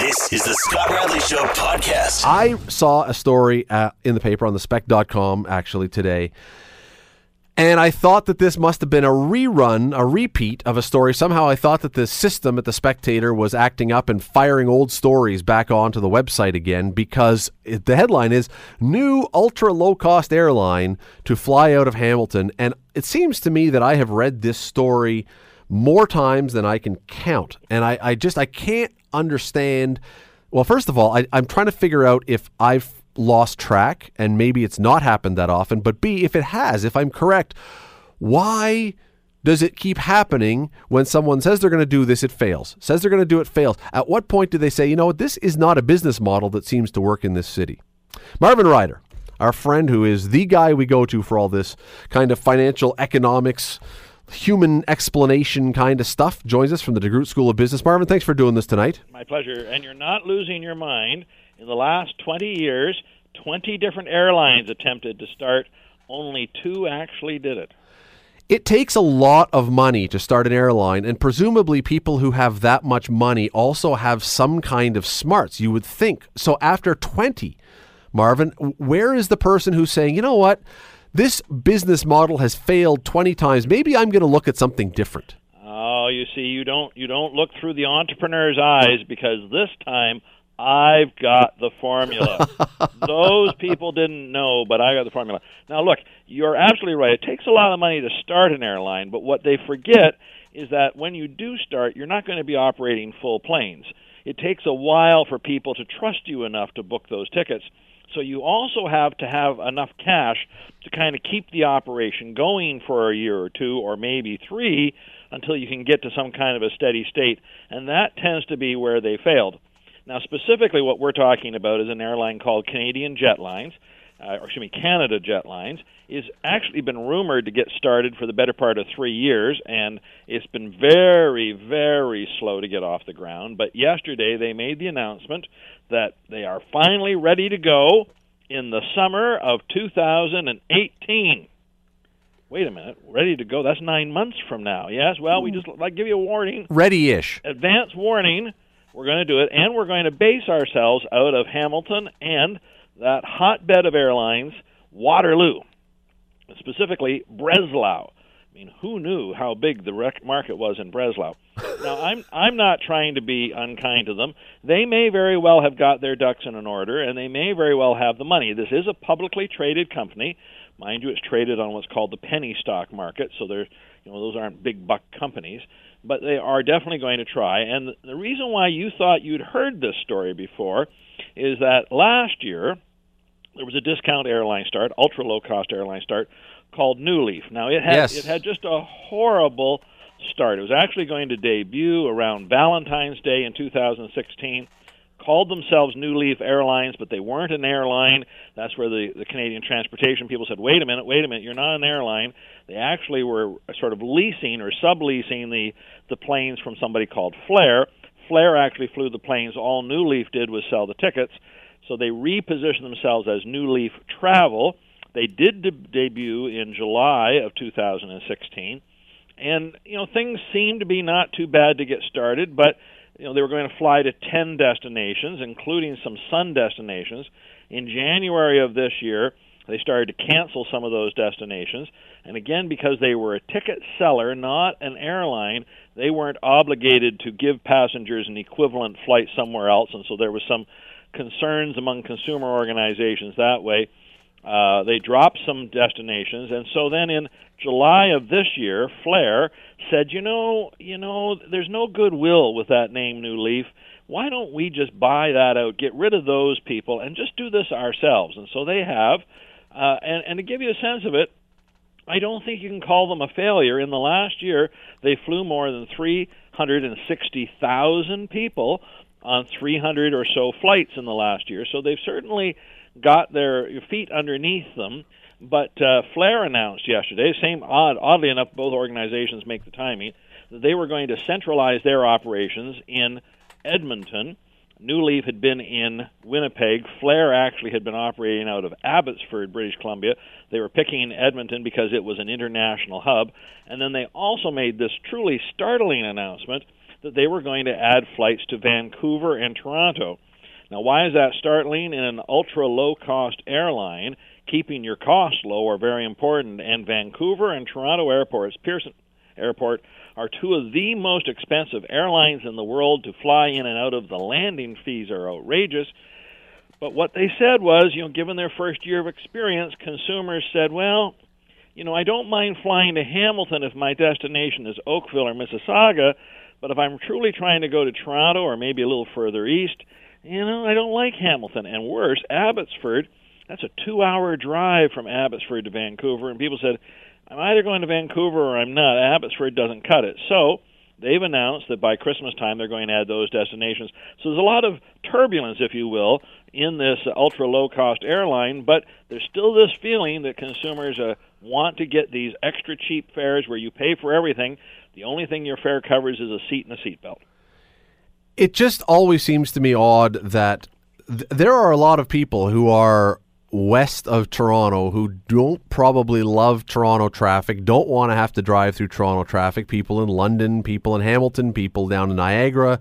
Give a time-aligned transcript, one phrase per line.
[0.00, 2.24] This is the Scott Radley Show podcast.
[2.24, 6.32] I saw a story uh, in the paper on the spec.com actually today.
[7.54, 11.12] And I thought that this must have been a rerun, a repeat of a story.
[11.12, 14.90] Somehow I thought that the system at the Spectator was acting up and firing old
[14.90, 18.48] stories back onto the website again because it, the headline is
[18.80, 22.52] New Ultra Low Cost Airline to Fly Out of Hamilton.
[22.58, 25.26] And it seems to me that I have read this story
[25.68, 27.58] more times than I can count.
[27.68, 30.00] And I, I just I can't understand.
[30.50, 34.38] Well, first of all, I, I'm trying to figure out if I've lost track and
[34.38, 35.80] maybe it's not happened that often.
[35.80, 37.54] But B, if it has, if I'm correct,
[38.18, 38.94] why
[39.42, 42.76] does it keep happening when someone says they're going to do this, it fails?
[42.78, 43.76] Says they're going to do it, fails.
[43.92, 46.50] At what point do they say, you know what, this is not a business model
[46.50, 47.80] that seems to work in this city?
[48.38, 49.00] Marvin Ryder,
[49.38, 51.76] our friend who is the guy we go to for all this
[52.10, 53.80] kind of financial economics
[54.32, 56.44] human explanation kind of stuff.
[56.44, 57.84] Joins us from the DeGroote School of Business.
[57.84, 59.00] Marvin, thanks for doing this tonight.
[59.12, 59.64] My pleasure.
[59.70, 61.26] And you're not losing your mind.
[61.58, 63.00] In the last 20 years,
[63.44, 65.66] 20 different airlines attempted to start.
[66.08, 67.72] Only two actually did it.
[68.48, 72.62] It takes a lot of money to start an airline, and presumably people who have
[72.62, 76.26] that much money also have some kind of smarts, you would think.
[76.34, 77.56] So after 20,
[78.12, 80.60] Marvin, where is the person who's saying, you know what?
[81.12, 83.66] This business model has failed 20 times.
[83.66, 85.34] Maybe I'm going to look at something different.
[85.64, 90.20] Oh, you see, you don't you don't look through the entrepreneur's eyes because this time
[90.58, 92.46] I've got the formula.
[93.06, 95.40] Those people didn't know, but I got the formula.
[95.68, 97.12] Now, look, you're absolutely right.
[97.12, 100.18] It takes a lot of money to start an airline, but what they forget
[100.52, 103.86] is that when you do start, you're not going to be operating full planes.
[104.24, 107.64] It takes a while for people to trust you enough to book those tickets.
[108.14, 110.36] So you also have to have enough cash
[110.82, 114.94] to kind of keep the operation going for a year or two or maybe three
[115.30, 117.38] until you can get to some kind of a steady state.
[117.70, 119.60] And that tends to be where they failed.
[120.06, 123.74] Now, specifically, what we're talking about is an airline called Canadian Jet Lines,
[124.22, 128.32] uh, or excuse me, Canada Jetlines, is actually been rumored to get started for the
[128.32, 133.12] better part of three years, and it's been very, very slow to get off the
[133.12, 133.56] ground.
[133.56, 135.46] But yesterday they made the announcement
[135.90, 138.06] that they are finally ready to go
[138.48, 141.48] in the summer of 2018.
[142.48, 143.62] Wait a minute, ready to go?
[143.62, 144.88] That's nine months from now.
[144.88, 145.20] Yes.
[145.20, 146.66] Well, we just like give you a warning.
[146.68, 147.40] Ready-ish.
[147.44, 148.52] Advance warning.
[148.92, 152.58] We're going to do it, and we're going to base ourselves out of Hamilton and
[153.00, 154.52] that hotbed of airlines,
[154.92, 155.60] Waterloo,
[156.58, 158.10] specifically Breslau.
[158.50, 161.34] I mean, who knew how big the rec- market was in Breslau?
[161.82, 164.34] now, I'm I'm not trying to be unkind to them.
[164.64, 167.74] They may very well have got their ducks in an order, and they may very
[167.74, 168.52] well have the money.
[168.52, 170.36] This is a publicly traded company,
[170.78, 171.10] mind you.
[171.10, 173.68] It's traded on what's called the penny stock market, so they're
[174.04, 175.60] you know those aren't big buck companies,
[176.02, 177.60] but they are definitely going to try.
[177.60, 180.88] And the reason why you thought you'd heard this story before
[181.36, 182.76] is that last year
[183.60, 186.30] there was a discount airline start, ultra low cost airline start
[186.72, 187.44] called New Leaf.
[187.50, 188.16] Now it had yes.
[188.16, 189.82] it had just a horrible
[190.30, 190.58] start.
[190.58, 194.66] It was actually going to debut around Valentine's Day in 2016.
[195.18, 198.24] Called themselves New Leaf Airlines, but they weren't an airline.
[198.56, 201.52] That's where the, the Canadian transportation people said, "Wait a minute, wait a minute, you're
[201.52, 202.32] not an airline."
[202.66, 205.74] They actually were sort of leasing or subleasing the
[206.08, 207.88] the planes from somebody called Flair.
[208.28, 209.58] Flair actually flew the planes.
[209.58, 211.34] All New Leaf did was sell the tickets.
[211.90, 213.90] So they repositioned themselves as New Leaf
[214.20, 214.76] Travel.
[215.12, 218.80] They did de- debut in July of 2016,
[219.36, 222.76] and you know things seemed to be not too bad to get started, but
[223.18, 227.26] you know they were going to fly to 10 destinations, including some sun destinations.
[227.70, 229.32] In January of this year,
[229.66, 231.88] they started to cancel some of those destinations,
[232.24, 235.64] and again because they were a ticket seller, not an airline,
[235.96, 240.42] they weren't obligated to give passengers an equivalent flight somewhere else, and so there was
[240.46, 240.66] some
[241.12, 243.88] concerns among consumer organizations that way.
[244.44, 247.28] Uh, they dropped some destinations, and so then in
[247.62, 249.50] July of this year, Flair
[249.90, 253.66] said, "You know, you know, there's no goodwill with that name, New Leaf.
[254.06, 257.50] Why don't we just buy that out, get rid of those people, and just do
[257.50, 259.20] this ourselves?" And so they have.
[259.74, 261.30] Uh, and, and to give you a sense of it,
[262.08, 263.78] I don't think you can call them a failure.
[263.78, 264.70] In the last year,
[265.02, 268.80] they flew more than 360,000 people
[269.22, 271.64] on 300 or so flights in the last year.
[271.70, 272.56] So they've certainly
[273.00, 275.04] got their feet underneath them.
[275.40, 280.12] But uh, Flair announced yesterday, same odd, oddly enough, both organizations make the timing
[280.50, 283.20] that they were going to centralize their operations in
[283.64, 284.36] Edmonton.
[284.78, 286.84] New Leaf had been in Winnipeg.
[287.00, 290.14] Flair actually had been operating out of Abbotsford, British Columbia.
[290.50, 293.32] They were picking Edmonton because it was an international hub.
[293.66, 296.64] And then they also made this truly startling announcement
[297.02, 300.18] that they were going to add flights to Vancouver and Toronto.
[300.70, 301.92] Now, why is that startling?
[301.92, 304.16] In an ultra low cost airline,
[304.48, 308.92] keeping your costs low are very important, and Vancouver and Toronto airports, Pearson
[309.36, 309.82] Airport,
[310.16, 313.94] are two of the most expensive airlines in the world to fly in and out
[313.94, 314.08] of.
[314.08, 315.86] The landing fees are outrageous.
[316.78, 320.72] But what they said was, you know, given their first year of experience, consumers said,
[320.72, 321.14] well,
[321.74, 326.14] you know, I don't mind flying to Hamilton if my destination is Oakville or Mississauga,
[326.60, 329.82] but if I'm truly trying to go to Toronto or maybe a little further east,
[330.22, 331.66] you know, I don't like Hamilton.
[331.66, 333.08] And worse, Abbotsford,
[333.48, 336.30] that's a two hour drive from Abbotsford to Vancouver.
[336.30, 336.78] And people said,
[337.28, 339.14] I'm either going to Vancouver or I'm not.
[339.14, 340.16] Abbotsford doesn't cut it.
[340.28, 340.58] So
[341.00, 343.90] they've announced that by Christmas time they're going to add those destinations.
[344.22, 344.74] So there's a lot of
[345.10, 346.20] turbulence, if you will,
[346.52, 351.78] in this ultra low cost airline, but there's still this feeling that consumers uh, want
[351.78, 354.58] to get these extra cheap fares where you pay for everything.
[354.94, 357.18] The only thing your fare covers is a seat and a seatbelt.
[358.36, 360.66] It just always seems to me odd that
[361.06, 363.20] th- there are a lot of people who are
[363.52, 368.76] west of Toronto who don't probably love Toronto traffic, don't want to have to drive
[368.76, 369.68] through Toronto traffic.
[369.68, 372.78] People in London, people in Hamilton, people down in Niagara,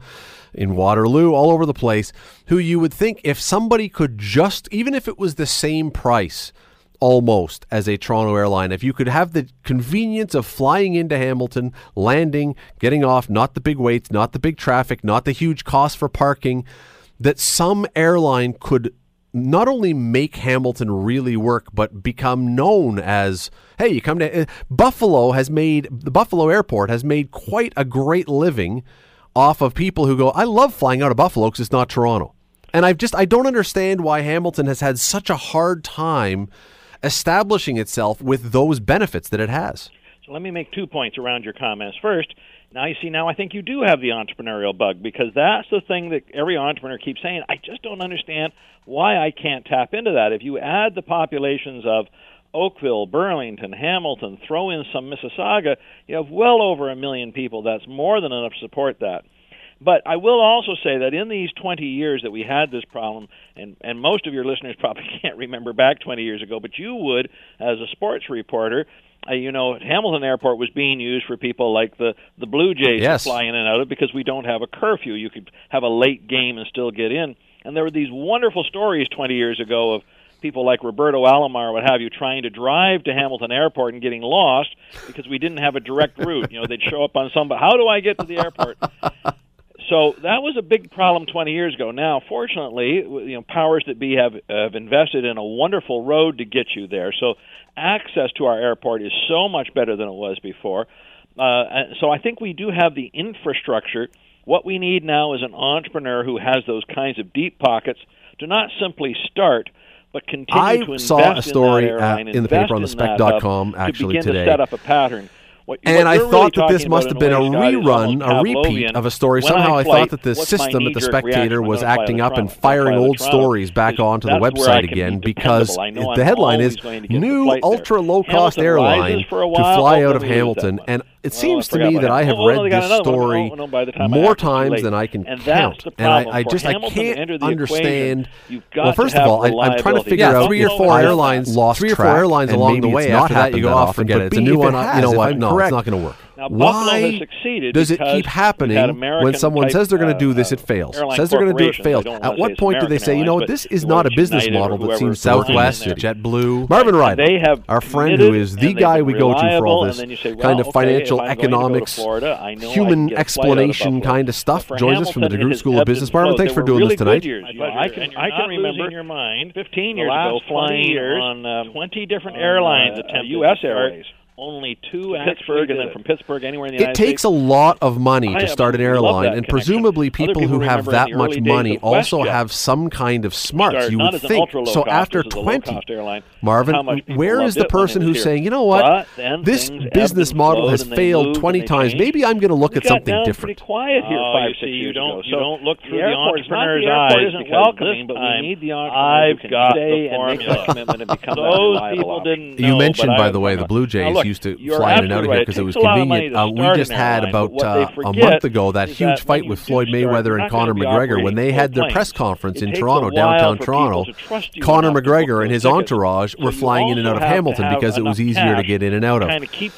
[0.54, 2.12] in Waterloo, all over the place,
[2.48, 6.52] who you would think if somebody could just, even if it was the same price,
[7.00, 8.72] almost as a Toronto airline.
[8.72, 13.62] If you could have the convenience of flying into Hamilton, landing, getting off, not the
[13.62, 16.66] big waits, not the big traffic, not the huge cost for parking,
[17.20, 18.94] that some airline could
[19.34, 24.46] not only make Hamilton really work, but become known as hey, you come to uh,
[24.70, 28.84] Buffalo has made the Buffalo airport has made quite a great living
[29.36, 32.34] off of people who go, I love flying out of Buffalo because it's not Toronto.
[32.74, 36.50] And I've just I don't understand why Hamilton has had such a hard time
[37.04, 39.90] establishing itself with those benefits that it has.
[40.26, 41.98] So let me make two points around your comments.
[42.02, 42.34] First,
[42.74, 45.82] now you see now I think you do have the entrepreneurial bug because that's the
[45.88, 47.42] thing that every entrepreneur keeps saying.
[47.50, 48.54] I just don't understand
[48.86, 50.34] why I can't tap into that.
[50.34, 52.06] If you add the populations of
[52.54, 57.64] Oakville, Burlington, Hamilton, throw in some Mississauga, you have well over a million people.
[57.64, 59.24] That's more than enough to support that.
[59.82, 63.30] But I will also say that in these 20 years that we had this problem,
[63.56, 66.96] and, and most of your listeners probably can't remember back 20 years ago, but you
[66.96, 67.30] would
[67.60, 68.86] as a sports reporter,
[69.30, 73.02] uh, you know, Hamilton Airport was being used for people like the the Blue Jays
[73.02, 73.24] yes.
[73.26, 75.14] fly in and out of because we don't have a curfew.
[75.14, 77.36] You could have a late game and still get in.
[77.66, 80.04] And there were these wonderful stories 20 years ago of
[80.42, 84.22] people like Roberto Alomar, what have you, trying to drive to Hamilton Airport and getting
[84.22, 84.74] lost
[85.06, 86.52] because we didn't have a direct route.
[86.52, 88.78] You know, they'd show up on some, but how do I get to the airport?
[89.88, 91.92] So that was a big problem 20 years ago.
[91.92, 96.46] Now, fortunately, you know, powers that be have have invested in a wonderful road to
[96.46, 97.14] get you there.
[97.18, 97.36] So
[97.78, 100.88] access to our airport is so much better than it was before.
[101.38, 104.10] Uh, so I think we do have the infrastructure.
[104.46, 108.00] What we need now is an entrepreneur who has those kinds of deep pockets
[108.40, 109.70] to not simply start,
[110.12, 112.76] but continue I to invest saw a story in that airline, uh, in the paper
[112.76, 114.46] on the invest in that spec.com actually to begin today.
[114.46, 115.30] to set up a pattern.
[115.70, 118.10] What, And what I thought really that this must have been a in way, Scott,
[118.10, 119.42] is rerun, a repeat of a story.
[119.42, 122.52] When Somehow I flight, thought that the system at the Spectator was acting up and
[122.52, 123.38] firing old Toronto.
[123.38, 127.20] stories back onto the I website again because the headline is going to get the
[127.20, 130.38] new ultra low cost airline rises for a to fly out of then we lose
[130.38, 130.80] Hamilton.
[130.88, 132.82] And it seems I to me about that I have Oh, read no, they got
[132.82, 133.20] this another one.
[133.20, 134.84] story Oh, no, by the time more have to, it's too times late.
[134.84, 135.84] than I can And count.
[135.84, 136.38] that's the And I.
[136.38, 138.22] I just I can't understand.
[138.22, 140.64] equation, you've got well, first of all, I, I'm trying to figure Yeah, out three
[140.64, 143.64] or four airlines lost three or four airlines along the way not after that, you
[143.64, 144.26] go, off, "Oh, often, forget it.
[144.28, 144.74] It's a B, new one.
[144.74, 145.38] You know if what?
[145.38, 146.16] No, it's not going to work.
[146.40, 150.14] Now, Buffalo has Why succeeded does it keep happening when someone type, says they're going
[150.14, 150.96] to do uh, this, it fails?
[150.96, 152.06] Says they're going to do it, fails.
[152.06, 154.10] At what say it's point do they say, you know what, this is not a
[154.16, 156.14] business United model that seems Southwest, in there.
[156.14, 159.68] JetBlue, Marvin Ryder, They have our friend who is the guy we go to for
[159.68, 162.40] all this and then you say, kind of okay, financial if to to economics, Florida,
[162.42, 164.66] I know human get a flight out of explanation kind of stuff.
[164.66, 166.10] For Joins us from the Hamilton, it DeGroote School of Business.
[166.10, 167.16] and Marvin, thanks for doing this tonight.
[167.16, 167.46] good years.
[167.52, 169.52] You know, My I can, And you're I can not remember losing your mind.
[169.56, 173.60] 15 years ago flying on um, 20 different airlines uh, U.S.
[173.62, 174.06] to Airways.
[174.40, 177.24] Only two To Pittsburgh, and then from Pittsburgh anywhere in the It United takes States.
[177.26, 179.52] a lot of money I to start an airline, and connection.
[179.52, 182.32] presumably people people who have that much money also WestJet.
[182.32, 183.90] have some kind of smarts.
[183.92, 184.50] You would think.
[184.68, 186.24] So after 20, airline.
[186.42, 188.24] Marvin, How much people where is the it when it person who's here.
[188.24, 189.08] saying, you know what,
[189.44, 191.94] this business model has failed 20 times.
[191.96, 193.58] Maybe I'm going to look at something different.
[193.58, 195.22] Pretty quiet here Oh, five, you six you years don't- ago.
[195.26, 197.52] you So don't look through the airport- it's not entrepreneur's the airport eyes isn't because
[197.52, 198.44] welcoming, this but we time
[204.30, 206.36] used to You're fly in and out of here because it, it, was convenient.
[206.36, 210.40] Uh, we just had about uh, a month ago that huge fight with Floyd Mayweather
[210.40, 211.94] and Conor McGregor when they had their planes.
[211.94, 214.06] press conference in Toronto, downtown Toronto.
[214.06, 218.04] To Conor McGregor and his entourage were flying in and out of Hamilton because it
[218.04, 219.30] was easier to get in and out of.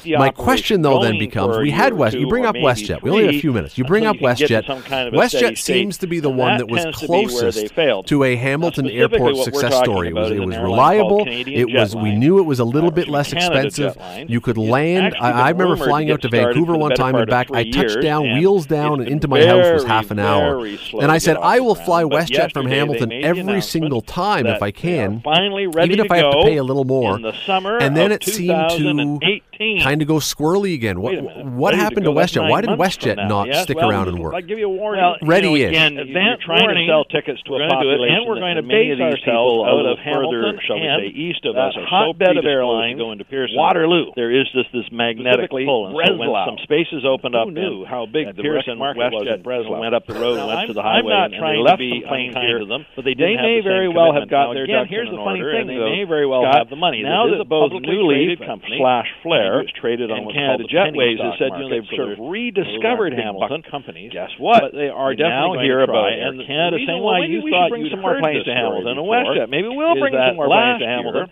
[0.06, 2.16] My question though then becomes: We had West.
[2.16, 3.02] You bring up WestJet.
[3.02, 3.76] We only have a few minutes.
[3.78, 4.64] You bring up WestJet.
[5.12, 7.74] WestJet seems to be the one that was closest
[8.06, 10.08] to a Hamilton airport success story.
[10.08, 11.24] It was reliable.
[11.26, 11.96] It was.
[11.96, 13.96] We knew it was a little bit less expensive.
[14.28, 15.14] You could land.
[15.20, 17.50] I, I remember flying out to Vancouver one time and back.
[17.52, 20.64] I touched down, wheels down, and into my house was half an hour.
[21.00, 25.20] And I said, I will fly WestJet from Hamilton every single time if I can,
[25.22, 27.16] finally ready even if I have to pay a little more.
[27.16, 29.40] In the summer and then it seemed to
[29.82, 31.00] kind of go squirrely again.
[31.00, 32.48] What, what happened to WestJet?
[32.48, 34.34] Why did WestJet not stick around and work?
[34.34, 35.04] I give you a warning.
[35.22, 35.72] Ready is.
[35.72, 39.98] Trying to sell tickets to a population, and we're going to base ourselves out of
[40.04, 43.56] further, shall we say, east of us, are so hotbed of airlines going to Pearson,
[43.56, 45.90] Waterloo there is just this magnetic pull.
[45.90, 49.42] And so when some spaces opened up, knew how big the Pearson market was at
[49.42, 49.82] Breslau?
[49.82, 51.66] Went up the road, now, went I'm, to the highway, I'm not and trying they
[51.66, 54.14] left to be unkind here, to them, but they didn't they may the very well
[54.14, 56.78] have got their again, here's the funny order, thing, they may very well have the
[56.78, 57.02] money.
[57.02, 61.90] Now that both Newleaf slash Flair traded on Canada Jetways has said you know they've
[61.90, 64.14] sort of rediscovered Hamilton companies.
[64.14, 64.70] Guess what?
[64.70, 68.22] They are definitely here about and Canada saying why you thought you bring some more
[68.22, 69.50] planes to Hamilton and WestJet.
[69.50, 71.26] Maybe we'll bring some more planes to Hamilton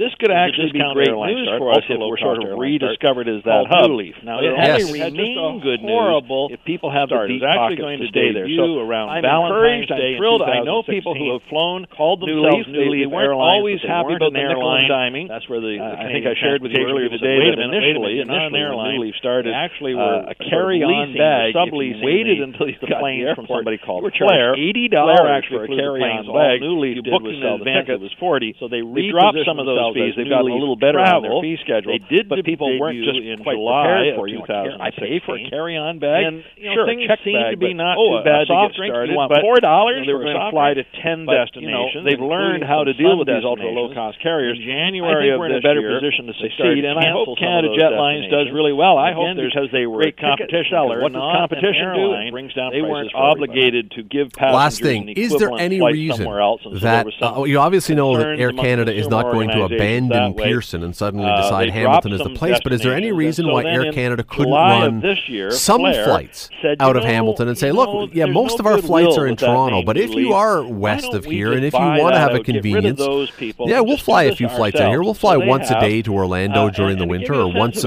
[0.00, 3.36] this could actually be great news start, for us if we're sort of rediscovered start.
[3.36, 3.92] as that hub.
[3.92, 4.16] Leaf.
[4.24, 5.12] Now, it only yes.
[5.12, 8.48] remains good news if people have the deep actually going to stay there.
[8.48, 9.92] So around I'm encouraged.
[9.92, 10.40] Day I'm thrilled.
[10.40, 13.04] I know people who have flown, called themselves New Leaf.
[13.04, 13.04] Leaf.
[13.04, 15.26] They weren't Airlines, always happy about the nickel and diming.
[15.28, 18.64] That's where the uh, I think I shared with you earlier today that initially, initially
[18.64, 21.52] New Leaf started, actually uh, were a carry-on bag.
[21.52, 24.56] Subleasing waited until you got the from Somebody called Flair.
[24.56, 26.64] Eighty dollars for a carry-on bag.
[26.64, 28.00] New Leaf did was sell the ticket.
[28.00, 30.14] It was forty, so they dropped some of those themselves fees.
[30.16, 31.26] They've gotten a little better travel.
[31.26, 31.92] on their fee schedule.
[31.92, 34.80] They did, but people weren't just in quite July prepared for 2000.
[34.80, 36.22] I pay for a carry-on bag.
[36.24, 38.78] And, you know, sure, things seem bag, to be not oh, too bad a soft
[38.78, 39.14] to get started.
[39.16, 40.06] but four dollars?
[40.06, 41.98] You know, they were going to fly to ten but, destinations.
[41.98, 44.58] You know, they've learned how to deal with these ultra-low-cost carriers.
[44.58, 48.30] In January, we're in a better year, position to succeed, and I hope Canada Jetlines
[48.30, 48.98] does really well.
[48.98, 50.78] I hope there's because they were great competition.
[50.78, 52.14] What does competition do?
[52.14, 52.72] It brings down.
[52.72, 54.54] They weren't obligated to give passengers.
[54.54, 56.24] Last thing is there any reason
[56.80, 57.06] that
[57.46, 61.42] you obviously know that Air Canada is not going to abandon Pearson and suddenly uh,
[61.42, 62.58] decide Hamilton is the place.
[62.62, 66.48] But is there any reason so why Air Canada couldn't run this year, some flights
[66.60, 69.26] said, out of know, Hamilton and say, look, yeah, most no of our flights are
[69.26, 72.34] in Toronto, but if you are west of here and if you want to have
[72.34, 73.00] a convenience,
[73.60, 75.02] yeah, we'll fly a few flights out here.
[75.02, 77.84] We'll fly once a day to Orlando during the winter or once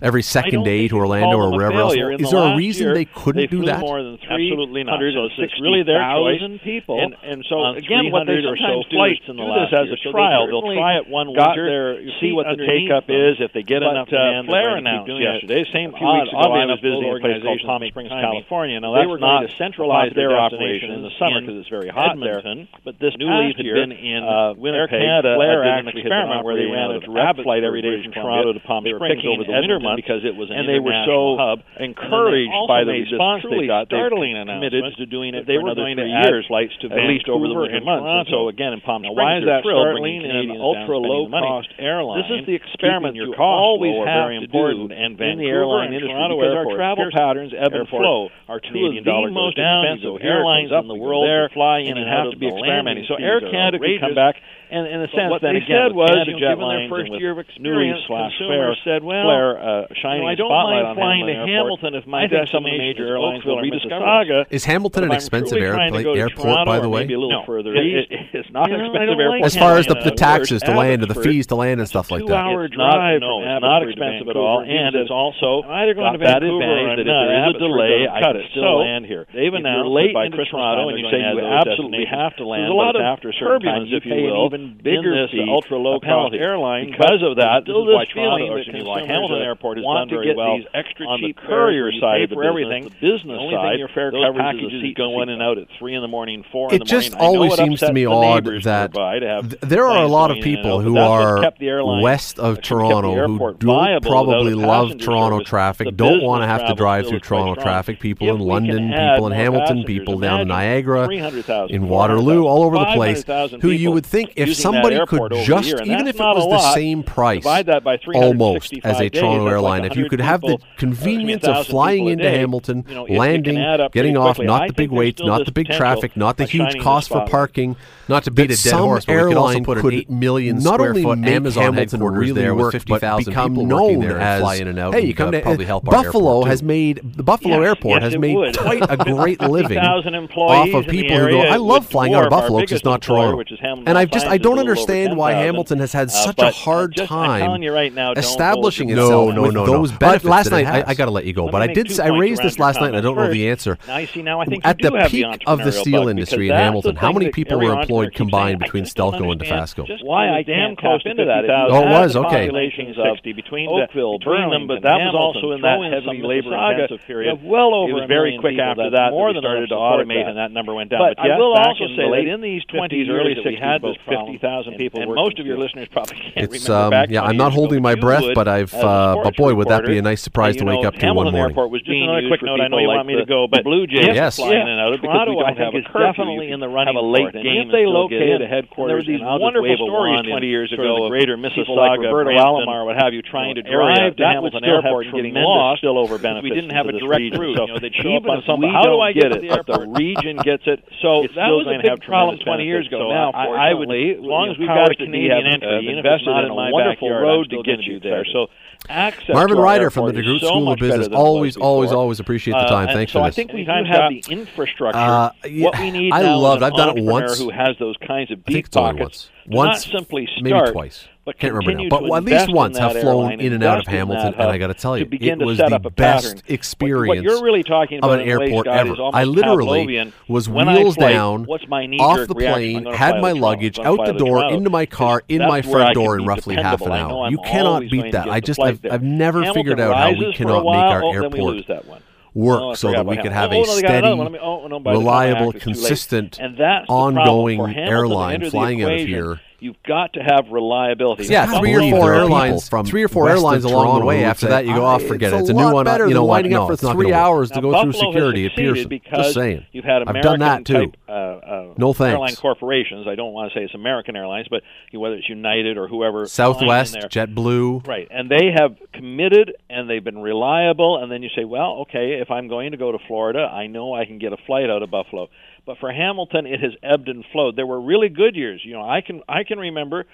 [0.00, 1.94] every second day to Orlando or wherever else.
[1.94, 3.82] Is there a reason they couldn't do that?
[3.82, 5.02] Absolutely not.
[5.02, 6.60] It's really their choice.
[6.62, 7.00] people.
[7.22, 10.46] And so, again, what they sometimes do is do this as a trial.
[10.46, 12.00] They'll try it once one got winter.
[12.00, 14.48] Their, see what the take up is if they get but, enough uh, demand.
[14.48, 17.82] Flair announced yesterday, same few odd, weeks ago, I was visiting a place called Palm
[17.86, 18.80] Springs, California.
[18.80, 22.66] Now were not to centralize their operation in the summer because it's very hot Edmonton,
[22.70, 22.80] there.
[22.84, 24.98] But this new leaf had been in uh, Winnipeg.
[24.98, 28.52] Canada Flair actually had experiment where they ran a direct flight every day from Toronto
[28.52, 31.36] to Palm Springs over the winter months because it was an and they were so
[31.38, 31.58] hub.
[31.78, 33.88] encouraged by the response they got.
[33.92, 35.46] Startling announcement to doing it.
[35.46, 38.30] They were going to add flights to at least over the winter months.
[38.30, 40.24] So again, in Palm Springs, why is that startling?
[40.24, 41.46] An ultra spending money.
[41.46, 42.18] Cost airline.
[42.24, 46.56] This is the experiment you always have to do in the airline industry Toronto because
[46.56, 48.32] our travel patterns ebb and flow.
[48.48, 52.04] Our two of the most down, expensive airlines in the world there, fly in and,
[52.04, 53.04] and have to be experimenting.
[53.08, 54.36] So Air Canada could come back
[54.72, 57.12] and in a sense, what then they again, said was, you know, given their first
[57.20, 60.96] year of experience, consumers said, well, Flair uh, shining you know, I a don't mind
[60.96, 63.38] flying to Hamilton Hamilton if my I think some of the destination major is airlines
[63.44, 64.36] Oakville will or rediscover Mississauga.
[64.42, 64.46] it.
[64.50, 67.00] Is Hamilton an expensive truly trying to to airport, by the way?
[67.04, 68.10] Maybe a little No, further it- east.
[68.10, 69.40] it- it's not you know, I expensive airport.
[69.40, 71.88] like As far as the, the taxes to land, or the fees to land, and
[71.88, 72.32] stuff like that.
[72.32, 75.94] two-hour It's not, drive no, it's not expensive at all, and it's also I'm either
[75.94, 77.28] going to that Vancouver or if not.
[77.28, 79.26] there is a delay, I cut can still land here.
[79.34, 81.40] they've If you're announced late that by Christmas Toronto time and you they're say you
[81.40, 83.84] to add those absolutely have to land, There's a lot of after a certain time,
[83.84, 86.38] turbulence, if you pay an will, even in bigger this ultra low of penalty.
[86.38, 86.90] cost airline.
[86.90, 89.76] Because of that, this Still is why this feeling Toronto, that excuse me, Hamilton Airport
[89.78, 92.42] has done very well these extra on the cheap fares courier side of the for
[92.42, 92.50] business.
[92.52, 92.82] everything.
[92.84, 95.22] The business The only thing side, your fare those covers is packages a seat go
[95.22, 97.20] in and out at three in the morning, four in It the just morning.
[97.20, 100.02] I know always it seems to me the odd that to have th- there are
[100.02, 102.02] a lot of going in and people who but that's what are kept the airline-
[102.02, 106.42] west of that's what kept the Toronto who don't probably love Toronto traffic, don't want
[106.42, 108.00] to have to drive through Toronto traffic.
[108.00, 112.78] People in London, people in Hamilton, people down in Niagara, 300,000, in Waterloo, all over
[112.78, 113.24] the place,
[113.60, 116.74] who you would think if somebody could just, year, even if it was a the
[116.74, 120.10] same price, that by almost as a days, Toronto that's like airline, if you 100
[120.10, 123.80] could have the uh, convenience of flying into day, Hamilton, you know, landing, can add
[123.80, 127.08] up getting off, not the big still not the big traffic, not the huge cost
[127.08, 127.76] for parking,
[128.08, 130.66] not to Beat a dead some horse, but we could also put an $8 million
[130.66, 134.20] only foot Amazon Hamilton headquarters really there with work, 50,000 but become people known there
[134.20, 137.22] as fly in and out Hey, you come to probably help Buffalo has made the
[137.22, 141.40] Buffalo Airport has made quite a great living off of people who go.
[141.40, 143.36] I love flying out of Buffalo because it's not Toronto.
[143.36, 145.46] which is Hamilton And I've just I don't a little over understand why 10,000.
[145.46, 148.88] Hamilton has had Uh, such but, a uh, hard just- time you right now, establishing
[148.88, 149.66] hold itself your with breath.
[149.66, 149.78] no, no.
[149.78, 150.24] those But benefits.
[150.24, 152.08] last night, I- I gotta let you go, Let but I did two s- I
[152.08, 153.78] points raised this last night, and I don't know the answer.
[153.86, 156.56] Now, you see, now I think At the peak the of the steel industry in
[156.56, 159.86] Hamilton, how many people were employed combined between Stelco and Dofasco?
[160.02, 161.46] Why I we damn close tap into into that.
[161.46, 161.70] that.
[161.70, 162.46] Oh, it was, okay.
[162.46, 166.54] Populations of between Oakville, the, between them, but that was also in that heavy labor
[166.54, 167.38] intensive period.
[167.42, 169.74] Well over it was very million quick after that more that we than started to
[169.76, 171.00] automate and that number went down.
[171.00, 173.56] But But, I will also say that in these 20 50s, years early that we
[173.56, 176.68] 60s, had this problem, 50,000 people and working most of your listeners probably can't It's
[176.68, 177.22] remember um, back yeah.
[177.22, 179.84] I'm not years ago, holding my breath, would but I've uh, but boy, would that
[179.86, 181.50] be a nice surprise you to know, wake up to Hamilton one morning.
[181.56, 183.46] Airport was Just another quick note, I know you like want me to the- go,
[183.46, 184.36] the but Blue Jays Yes.
[184.36, 184.62] flying Yeah.
[184.62, 186.06] in and out of because Toronto, we don't I think, have a is curfew.
[186.06, 188.46] definitely in the running have a late game if they and still get locate a
[188.46, 191.76] headquarters there were these and I'll just wonderful stories 20 years ago of greater Mississauga,
[191.76, 194.64] like Roberta Brampton, Alomar, what have you, trying to you know, area, drive to Hamilton
[194.64, 197.56] Airport and getting lost spillover because benefits we didn't have a direct route.
[197.56, 198.62] So You know, they'd show even up on some.
[198.62, 199.98] How do I get get it, the but the airport?
[199.98, 200.80] region gets it.
[201.00, 203.08] So that was a big problem 20 years ago.
[203.08, 205.68] Now, I- I would- fortunately, as long as we've got powers a Canadian have, entry,
[205.68, 208.00] uh, even it's invested not in in a my wonderful backyard, road to get you
[208.00, 208.22] there.
[208.22, 208.24] there.
[208.32, 208.46] So
[208.88, 211.24] access Marvin Ryder from the airport is DeGroote so School of Business than it was
[211.24, 212.02] always, always, before.
[212.02, 212.88] always appreciate the Uh, time.
[212.88, 213.36] and Thanks so for I this.
[213.36, 214.98] think we do Anytime, have the infrastructure.
[214.98, 217.38] Uh, yeah, what we need I now is loved- I've done it once.
[217.38, 219.00] who has those kinds of I think deep pockets.
[219.00, 219.30] once.
[219.46, 221.08] Once, not simply start, maybe twice.
[221.24, 221.88] But Can't remember now.
[221.88, 224.68] But at least once have flown airline, in and out of Hamilton, and I got
[224.68, 227.62] to tell you, to begin it was the a best experience What, what you're really
[227.62, 228.96] talking of about an a airport ever.
[229.12, 234.12] I literally was when wheels flight, down, off the plane, had my luggage out the
[234.12, 236.92] door, into my car, in my front door in roughly half an dependable.
[236.92, 237.30] I know hour.
[237.30, 238.28] You cannot beat that.
[238.28, 241.66] I just, I've, never figured out how we a cannot make our Oh, airport lose
[241.68, 242.02] that one.
[242.34, 244.66] work Oh, so that we could have a Oh, no, they got another steady, oh,
[244.66, 245.78] no, by the time I reliable, act, it's too late.
[245.78, 246.40] consistent,
[246.88, 249.40] ongoing For Hamilton to airline flying out of here.
[249.62, 251.24] You've got to have reliability.
[251.26, 254.00] Yeah, Buffalo three or four there are people airlines from three or four airlines along
[254.00, 254.24] the way.
[254.24, 255.36] After that, you go, off, oh, forget it.
[255.36, 255.84] it's It's a a new one.
[255.84, 257.14] better You know lining up No, for three gonna work.
[257.14, 258.88] hours Now, to go Buffalo through security at Pearson.
[258.88, 259.66] Because Just saying.
[259.70, 260.74] You've had I've American done that, too.
[260.74, 262.12] type, uh, uh, No thanks.
[262.14, 263.06] airline corporations.
[263.06, 266.26] I don't want to say it's American Airlines, but whether it's United or whoever.
[266.26, 267.26] Southwest, flying in there.
[267.26, 267.86] JetBlue.
[267.86, 271.00] Right, and they have committed and they've been reliable.
[271.02, 273.94] And then you say, well, okay, if I'm going to go to Florida, I know
[273.94, 275.28] I can get a flight out of Buffalo.
[275.64, 277.56] But for Hamilton, it has ebbed and flowed.
[277.56, 278.62] There were really good years.
[278.64, 280.06] You know, I can I can remember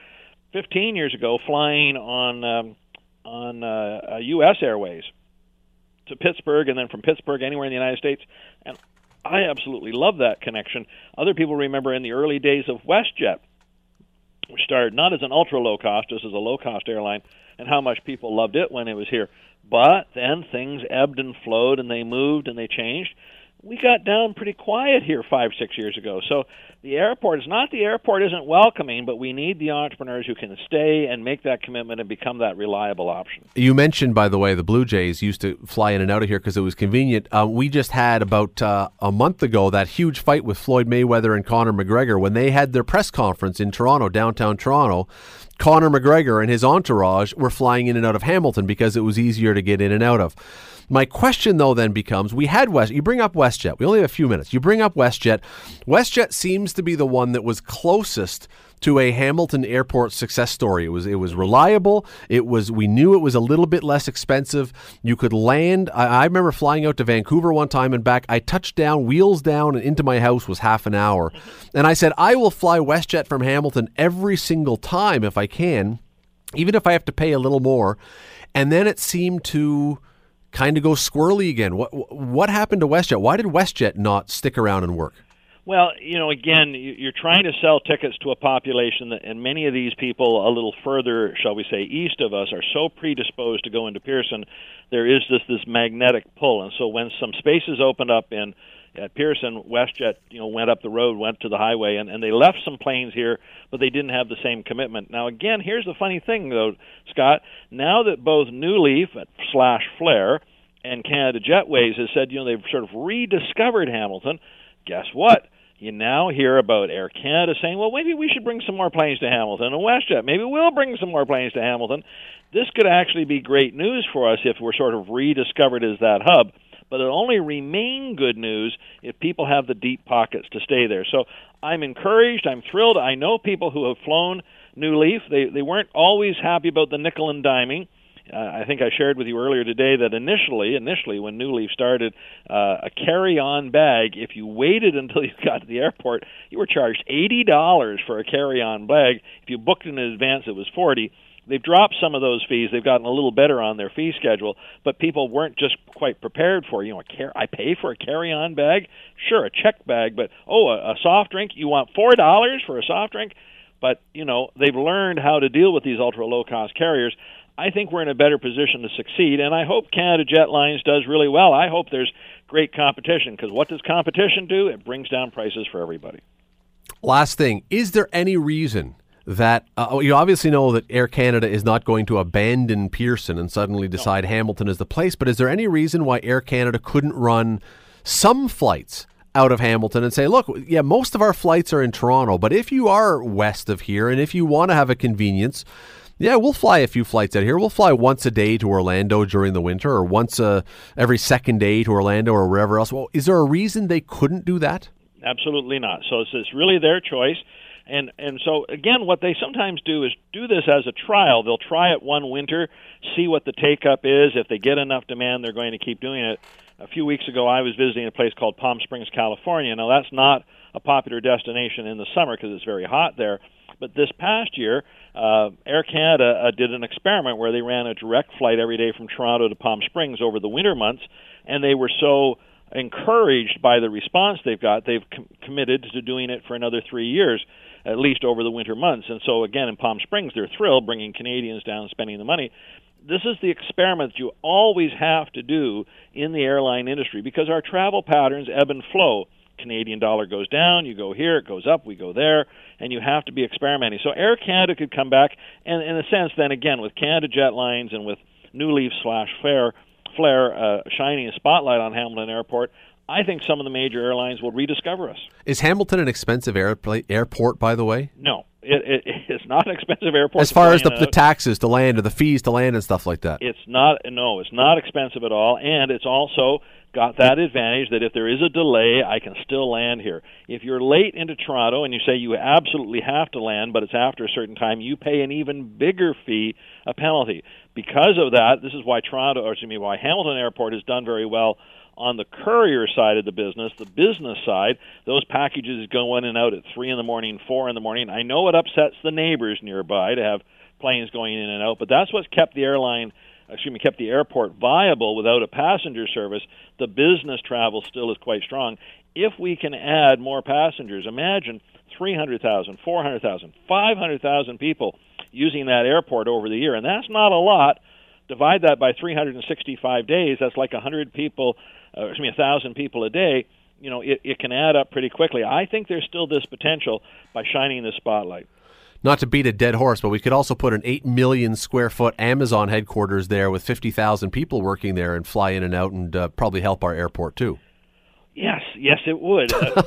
[0.52, 2.76] 15 years ago flying on um,
[3.25, 4.56] on uh, uh, U.S.
[4.63, 5.04] Airways
[6.08, 8.23] to Pittsburgh, and then from Pittsburgh anywhere in the United States,
[8.65, 8.78] and
[9.25, 10.87] I absolutely love that connection.
[11.17, 13.39] Other people remember in the early days of WestJet,
[14.49, 17.21] which started not as an ultra low cost, just as a low cost airline,
[17.58, 19.28] and how much people loved it when it was here.
[19.69, 23.15] But then things ebbed and flowed, and they moved and they changed.
[23.62, 26.21] We got down pretty quiet here five, six years ago.
[26.28, 26.44] So
[26.82, 30.56] the airport is not the airport isn't welcoming, but we need the entrepreneurs who can
[30.64, 33.44] stay and make that commitment and become that reliable option.
[33.56, 36.28] You mentioned, by the way, the Blue Jays used to fly in and out of
[36.28, 37.26] here because it was convenient.
[37.32, 41.34] Um, we just had about uh, a month ago that huge fight with Floyd Mayweather
[41.34, 45.08] and Conor McGregor when they had their press conference in Toronto, downtown Toronto.
[45.58, 49.18] Conor McGregor and his entourage were flying in and out of Hamilton because it was
[49.18, 50.36] easier to get in and out of.
[50.90, 52.92] My question, though, then becomes: We had West.
[52.92, 53.78] You bring up WestJet.
[53.78, 54.52] We only have a few minutes.
[54.52, 55.41] You bring up WestJet.
[55.87, 58.47] WestJet seems to be the one that was closest
[58.80, 60.84] to a Hamilton Airport success story.
[60.84, 62.06] It was it was reliable.
[62.28, 64.73] It was we knew it was a little bit less expensive.
[65.02, 65.91] You could land.
[65.95, 68.26] I, I remember flying out to Vancouver one time and back.
[68.28, 71.32] I touched down, wheels down, and into my house was half an hour.
[71.75, 75.99] And I said I will fly WestJet from Hamilton every single time if I can,
[76.54, 77.99] even if I have to pay a little more.
[78.54, 79.99] And then it seemed to
[80.52, 81.76] kind of go squirrely again.
[81.76, 83.21] What what happened to WestJet?
[83.21, 85.15] Why did WestJet not stick around and work?
[85.65, 89.43] Well, you know, again, you- you're trying to sell tickets to a population, that, and
[89.43, 92.89] many of these people, a little further, shall we say, east of us, are so
[92.89, 94.45] predisposed to go into Pearson.
[94.91, 98.54] There is this this magnetic pull, and so when some spaces opened up in
[98.99, 102.23] at Pearson, WestJet, you know, went up the road, went to the highway, and, and
[102.23, 103.39] they left some planes here,
[103.71, 105.11] but they didn't have the same commitment.
[105.11, 106.73] Now, again, here's the funny thing, though,
[107.11, 107.43] Scott.
[107.71, 109.08] Now that both New Leaf
[109.52, 110.41] slash Flair
[110.84, 114.39] and Canada Jetways has said, you know, they've sort of rediscovered Hamilton.
[114.87, 115.47] Guess what?
[115.78, 119.21] You now hear about Air Canada saying, well, maybe we should bring some more planes
[119.21, 122.02] to Hamilton, and WestJet, maybe we'll bring some more planes to Hamilton.
[122.52, 126.21] This could actually be great news for us if we're sort of rediscovered as that
[126.25, 126.50] hub,
[126.90, 131.04] but it'll only remain good news if people have the deep pockets to stay there.
[131.10, 131.24] So
[131.62, 132.96] I'm encouraged, I'm thrilled.
[132.96, 134.42] I know people who have flown
[134.76, 135.22] New Leaf.
[135.30, 137.88] They they weren't always happy about the nickel and diming
[138.32, 141.70] Uh, I think I shared with you earlier today that initially, initially when New Leaf
[141.70, 142.14] started,
[142.48, 146.66] uh, a carry-on bag, if you waited until you got to the airport, you were
[146.66, 149.16] charged eighty dollars for a carry-on bag.
[149.42, 151.12] If you booked in advance, it was forty.
[151.49, 152.69] They've dropped some of those fees.
[152.71, 156.67] They've gotten a little better on their fee schedule, but people weren't just quite prepared
[156.69, 156.84] for.
[156.84, 158.89] You know, a car- I pay for a carry-on bag,
[159.28, 161.52] sure, a check bag, but oh, a, a soft drink.
[161.54, 163.32] You want four dollars for a soft drink?
[163.80, 167.17] But you know, they've learned how to deal with these ultra low-cost carriers.
[167.56, 171.06] I think we're in a better position to succeed, and I hope Canada Jetlines does
[171.08, 171.52] really well.
[171.52, 172.13] I hope there's
[172.47, 174.69] great competition because what does competition do?
[174.69, 176.21] It brings down prices for everybody.
[177.02, 178.95] Last thing, is there any reason
[179.28, 183.52] that uh, you obviously know that Air Canada is not going to abandon Pearson and
[183.52, 184.30] suddenly decide no.
[184.30, 187.60] Hamilton is the place, but is there any reason why Air Canada couldn't run
[188.02, 191.93] some flights out of Hamilton and say, look, yeah, most of our flights are in
[191.93, 194.95] Toronto, but if you are west of here and if you want to have a
[194.95, 195.62] convenience,
[196.17, 197.58] yeah, we'll fly a few flights out here.
[197.58, 200.64] We'll fly once a day to Orlando during the winter, or once a,
[200.97, 202.91] every second day to Orlando, or wherever else.
[202.91, 204.88] Well, is there a reason they couldn't do that?
[205.23, 206.00] Absolutely not.
[206.08, 207.36] So it's, it's really their choice.
[207.88, 211.42] And and so again, what they sometimes do is do this as a trial.
[211.42, 212.68] They'll try it one winter,
[213.16, 214.32] see what the take up is.
[214.34, 216.38] If they get enough demand, they're going to keep doing it.
[216.80, 219.74] A few weeks ago, I was visiting a place called Palm Springs, California.
[219.74, 223.40] Now that's not a popular destination in the summer because it's very hot there.
[223.80, 224.82] But this past year,
[225.14, 228.92] uh, Air Canada uh, did an experiment where they ran a direct flight every day
[228.96, 231.02] from Toronto to Palm Springs over the winter months,
[231.46, 232.38] and they were so
[232.72, 237.06] encouraged by the response they've got, they've com- committed to doing it for another three
[237.06, 237.44] years,
[237.84, 239.06] at least over the winter months.
[239.08, 242.50] And so, again, in Palm Springs, they're thrilled bringing Canadians down, spending the money.
[243.06, 247.62] This is the experiment you always have to do in the airline industry because our
[247.62, 249.26] travel patterns ebb and flow.
[249.58, 252.47] Canadian dollar goes down, you go here, it goes up, we go there
[252.78, 253.99] and you have to be experimenting.
[254.02, 255.32] So Air Canada could come back,
[255.67, 258.19] and in a sense, then again with Canada Jetlines and with
[258.52, 259.73] New Leaf slash Flair,
[260.17, 262.71] Flair uh, shining a spotlight on Hamilton Airport.
[263.08, 265.18] I think some of the major airlines will rediscover us.
[265.47, 268.10] Is Hamilton an expensive airport, by the way?
[268.18, 270.42] No, it, it, it's not an expensive airport.
[270.42, 273.06] As far as the, the, taxes to land or the fees to land and stuff
[273.06, 273.38] like that.
[273.40, 273.99] It's not.
[274.04, 276.58] No, it's not expensive at all, and it's also
[276.94, 280.23] got that advantage that if there is a delay, I can still land here.
[280.49, 283.94] If you're late into Toronto and you say you absolutely have to land, but it's
[283.94, 286.54] after a certain time, you pay an even bigger fee,
[286.86, 287.44] a penalty.
[287.75, 291.04] Because of that, this is why Toronto, or excuse me, why Hamilton Airport has done
[291.04, 291.58] very well
[291.99, 296.39] on the courier side of the business, the business side, those packages go in and
[296.39, 298.08] out at three in the morning, four in the morning.
[298.08, 300.41] I know it upsets the neighbors nearby to have
[300.80, 303.13] planes going in and out, but that's what's kept the airline
[303.50, 306.43] excuse me, kept the airport viable without a passenger service,
[306.78, 308.76] the business travel still is quite strong.
[309.15, 311.61] If we can add more passengers, imagine
[311.97, 314.99] 300,000, 400,000, 500,000 people
[315.32, 317.80] using that airport over the year, and that's not a lot.
[318.28, 321.56] Divide that by 365 days, that's like 100 people,
[321.96, 323.46] uh, excuse me, a 1,000 people a day.
[323.80, 325.44] You know, it, it can add up pretty quickly.
[325.44, 328.48] I think there's still this potential by shining the spotlight
[329.02, 331.90] not to beat a dead horse, but we could also put an 8 million square
[331.90, 336.14] foot Amazon headquarters there with 50,000 people working there and fly in and out and
[336.16, 337.58] uh, probably help our airport too.
[338.34, 339.52] Yes, yes, it would.
[339.52, 339.82] Uh,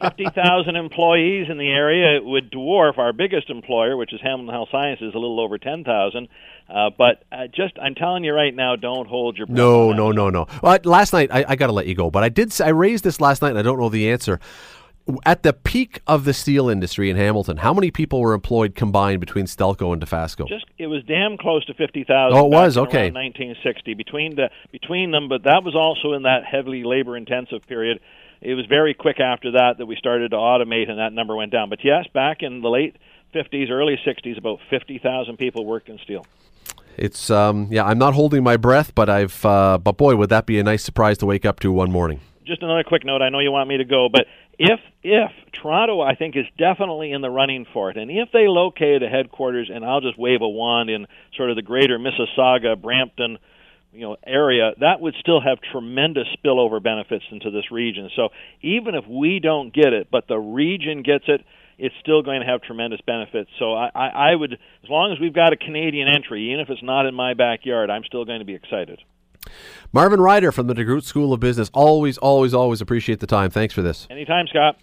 [0.00, 2.16] 50,000 employees in the area.
[2.16, 6.28] It would dwarf our biggest employer, which is Hamilton Health Sciences, a little over 10,000.
[6.68, 9.56] Uh, but uh, just, I'm telling you right now, don't hold your breath.
[9.56, 10.46] No, no, no, no.
[10.62, 12.58] Well, last night, I, I got to let you go, but I did.
[12.60, 14.40] I raised this last night, and I don't know the answer
[15.26, 19.20] at the peak of the steel industry in Hamilton, how many people were employed combined
[19.20, 20.48] between Stelco and Dofasco?
[20.48, 22.38] Just it was damn close to fifty thousand.
[22.38, 23.10] Oh, it was okay.
[23.10, 27.66] Nineteen sixty between the between them, but that was also in that heavily labor intensive
[27.66, 28.00] period.
[28.40, 31.52] It was very quick after that that we started to automate, and that number went
[31.52, 31.68] down.
[31.68, 32.96] But yes, back in the late
[33.32, 36.26] fifties, early sixties, about fifty thousand people worked in steel.
[36.96, 40.46] It's um yeah, I'm not holding my breath, but I've uh, but boy, would that
[40.46, 43.22] be a nice surprise to wake up to one morning just another quick note.
[43.22, 44.26] I know you want me to go, but
[44.58, 48.46] if if Toronto, I think, is definitely in the running for it, and if they
[48.46, 52.80] locate a headquarters, and I'll just wave a wand in sort of the greater Mississauga,
[52.80, 53.38] Brampton,
[53.92, 58.10] you know, area, that would still have tremendous spillover benefits into this region.
[58.14, 58.30] So
[58.62, 61.44] even if we don't get it, but the region gets it,
[61.78, 63.50] it's still going to have tremendous benefits.
[63.58, 66.70] So I, I, I would, as long as we've got a Canadian entry, even if
[66.70, 69.00] it's not in my backyard, I'm still going to be excited.
[69.92, 71.70] Marvin Ryder from the DeGroote School of Business.
[71.74, 73.50] Always, always, always appreciate the time.
[73.50, 74.06] Thanks for this.
[74.10, 74.76] Anytime, Scott.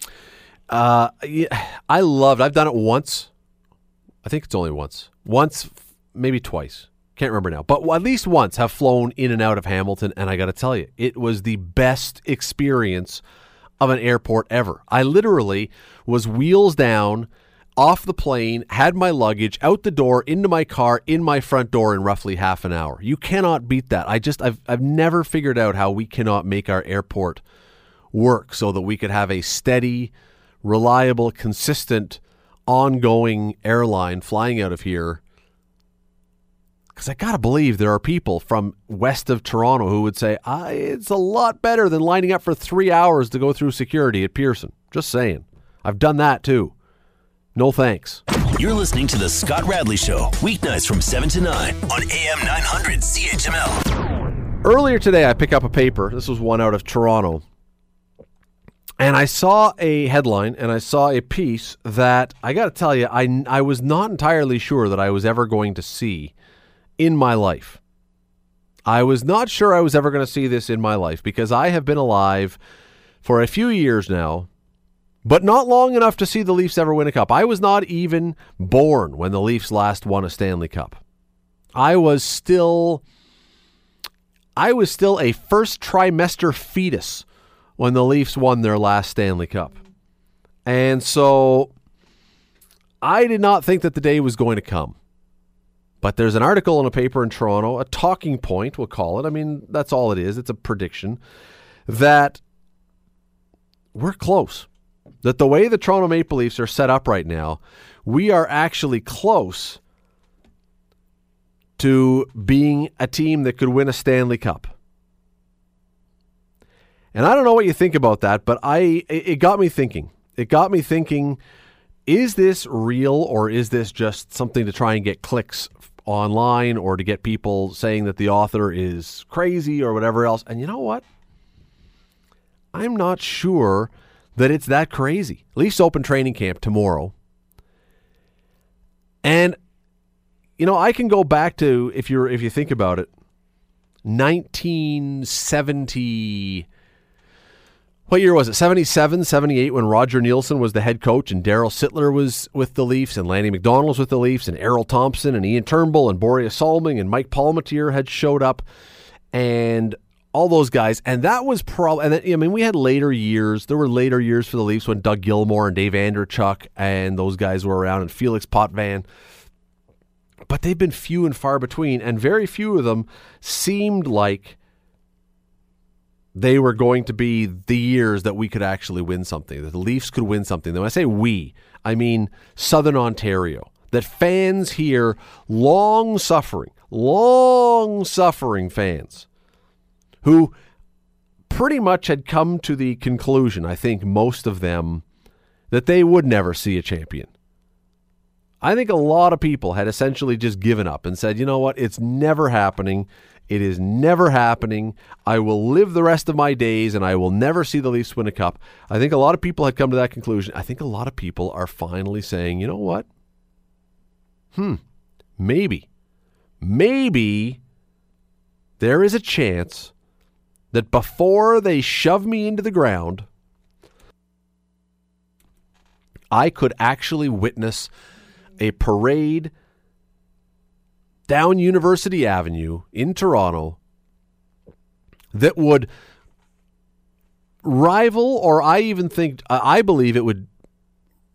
[0.69, 2.41] Uh, yeah, I loved.
[2.41, 3.29] I've done it once.
[4.23, 5.09] I think it's only once.
[5.25, 5.69] Once,
[6.13, 6.87] maybe twice.
[7.15, 10.29] Can't remember now, but at least once have flown in and out of Hamilton, and
[10.29, 13.21] I got to tell you, it was the best experience
[13.81, 14.83] of an airport ever.
[14.87, 15.71] I literally
[16.05, 17.27] was wheels down
[17.75, 21.71] off the plane, had my luggage out the door, into my car, in my front
[21.71, 22.99] door in roughly half an hour.
[23.01, 24.07] You cannot beat that.
[24.07, 27.41] I just I've I've never figured out how we cannot make our airport
[28.11, 30.11] work so that we could have a steady,
[30.63, 32.19] reliable, consistent,
[32.67, 35.21] ongoing airline flying out of here.
[37.01, 40.37] Because I got to believe there are people from west of Toronto who would say,
[40.45, 44.23] ah, it's a lot better than lining up for three hours to go through security
[44.23, 44.71] at Pearson.
[44.91, 45.45] Just saying.
[45.83, 46.73] I've done that too.
[47.55, 48.21] No thanks.
[48.59, 52.99] You're listening to The Scott Radley Show, weeknights from 7 to 9 on AM 900
[52.99, 54.61] CHML.
[54.63, 56.11] Earlier today, I picked up a paper.
[56.13, 57.41] This was one out of Toronto.
[58.99, 62.95] And I saw a headline and I saw a piece that I got to tell
[62.95, 66.35] you, I, I was not entirely sure that I was ever going to see
[67.05, 67.81] in my life.
[68.85, 71.51] I was not sure I was ever going to see this in my life because
[71.51, 72.57] I have been alive
[73.21, 74.47] for a few years now
[75.23, 77.31] but not long enough to see the Leafs ever win a cup.
[77.31, 80.95] I was not even born when the Leafs last won a Stanley Cup.
[81.73, 83.03] I was still
[84.57, 87.25] I was still a first trimester fetus
[87.77, 89.73] when the Leafs won their last Stanley Cup.
[90.65, 91.71] And so
[93.01, 94.95] I did not think that the day was going to come.
[96.01, 99.27] But there's an article in a paper in Toronto, a talking point, we'll call it.
[99.27, 100.37] I mean, that's all it is.
[100.37, 101.19] It's a prediction
[101.87, 102.41] that
[103.93, 104.67] we're close
[105.21, 107.59] that the way the Toronto Maple Leafs are set up right now,
[108.03, 109.79] we are actually close
[111.77, 114.67] to being a team that could win a Stanley Cup.
[117.13, 120.11] And I don't know what you think about that, but I it got me thinking.
[120.35, 121.37] It got me thinking
[122.07, 125.69] is this real or is this just something to try and get clicks
[126.05, 130.43] online or to get people saying that the author is crazy or whatever else?
[130.47, 131.03] And you know what?
[132.73, 133.91] I'm not sure
[134.35, 135.45] that it's that crazy.
[135.55, 137.13] Leafs open training camp tomorrow.
[139.23, 139.55] And
[140.57, 143.09] you know, I can go back to if you're if you think about it,
[144.03, 146.67] 1970
[148.11, 148.55] what year was it?
[148.55, 152.83] 77, 78 when Roger Neilson was the head coach and Daryl Sittler was with the
[152.83, 156.19] Leafs and Lanny McDonald was with the Leafs and Errol Thompson and Ian Turnbull and
[156.19, 158.63] Borje Salming and Mike Palmateer had showed up
[159.31, 159.95] and
[160.33, 162.03] all those guys, and that was probably.
[162.03, 163.67] And then, I mean, we had later years.
[163.67, 167.37] There were later years for the Leafs when Doug Gilmour and Dave Andreychuk and those
[167.37, 169.05] guys were around, and Felix Potvin.
[170.49, 173.07] But they've been few and far between, and very few of them
[173.39, 174.57] seemed like
[176.33, 179.77] they were going to be the years that we could actually win something, that the
[179.77, 180.73] Leafs could win something.
[180.73, 183.69] When I say we, I mean Southern Ontario.
[183.91, 185.17] That fans here,
[185.49, 189.27] long suffering, long suffering fans,
[190.23, 190.53] who
[191.49, 195.03] pretty much had come to the conclusion, I think most of them,
[195.71, 197.27] that they would never see a champion.
[198.61, 201.59] I think a lot of people had essentially just given up and said, you know
[201.59, 203.07] what, it's never happening.
[203.51, 204.95] It is never happening.
[205.25, 208.15] I will live the rest of my days and I will never see the Leafs
[208.15, 208.57] win a cup.
[208.89, 210.53] I think a lot of people had come to that conclusion.
[210.55, 213.05] I think a lot of people are finally saying, you know what?
[214.51, 214.75] Hmm,
[215.37, 215.89] maybe,
[216.61, 217.59] maybe
[218.79, 219.91] there is a chance
[220.71, 223.25] that before they shove me into the ground,
[226.31, 227.89] I could actually witness
[228.61, 229.51] a parade
[231.31, 233.77] down University Avenue in Toronto
[235.33, 235.87] that would
[237.63, 240.47] rival, or I even think, I believe it would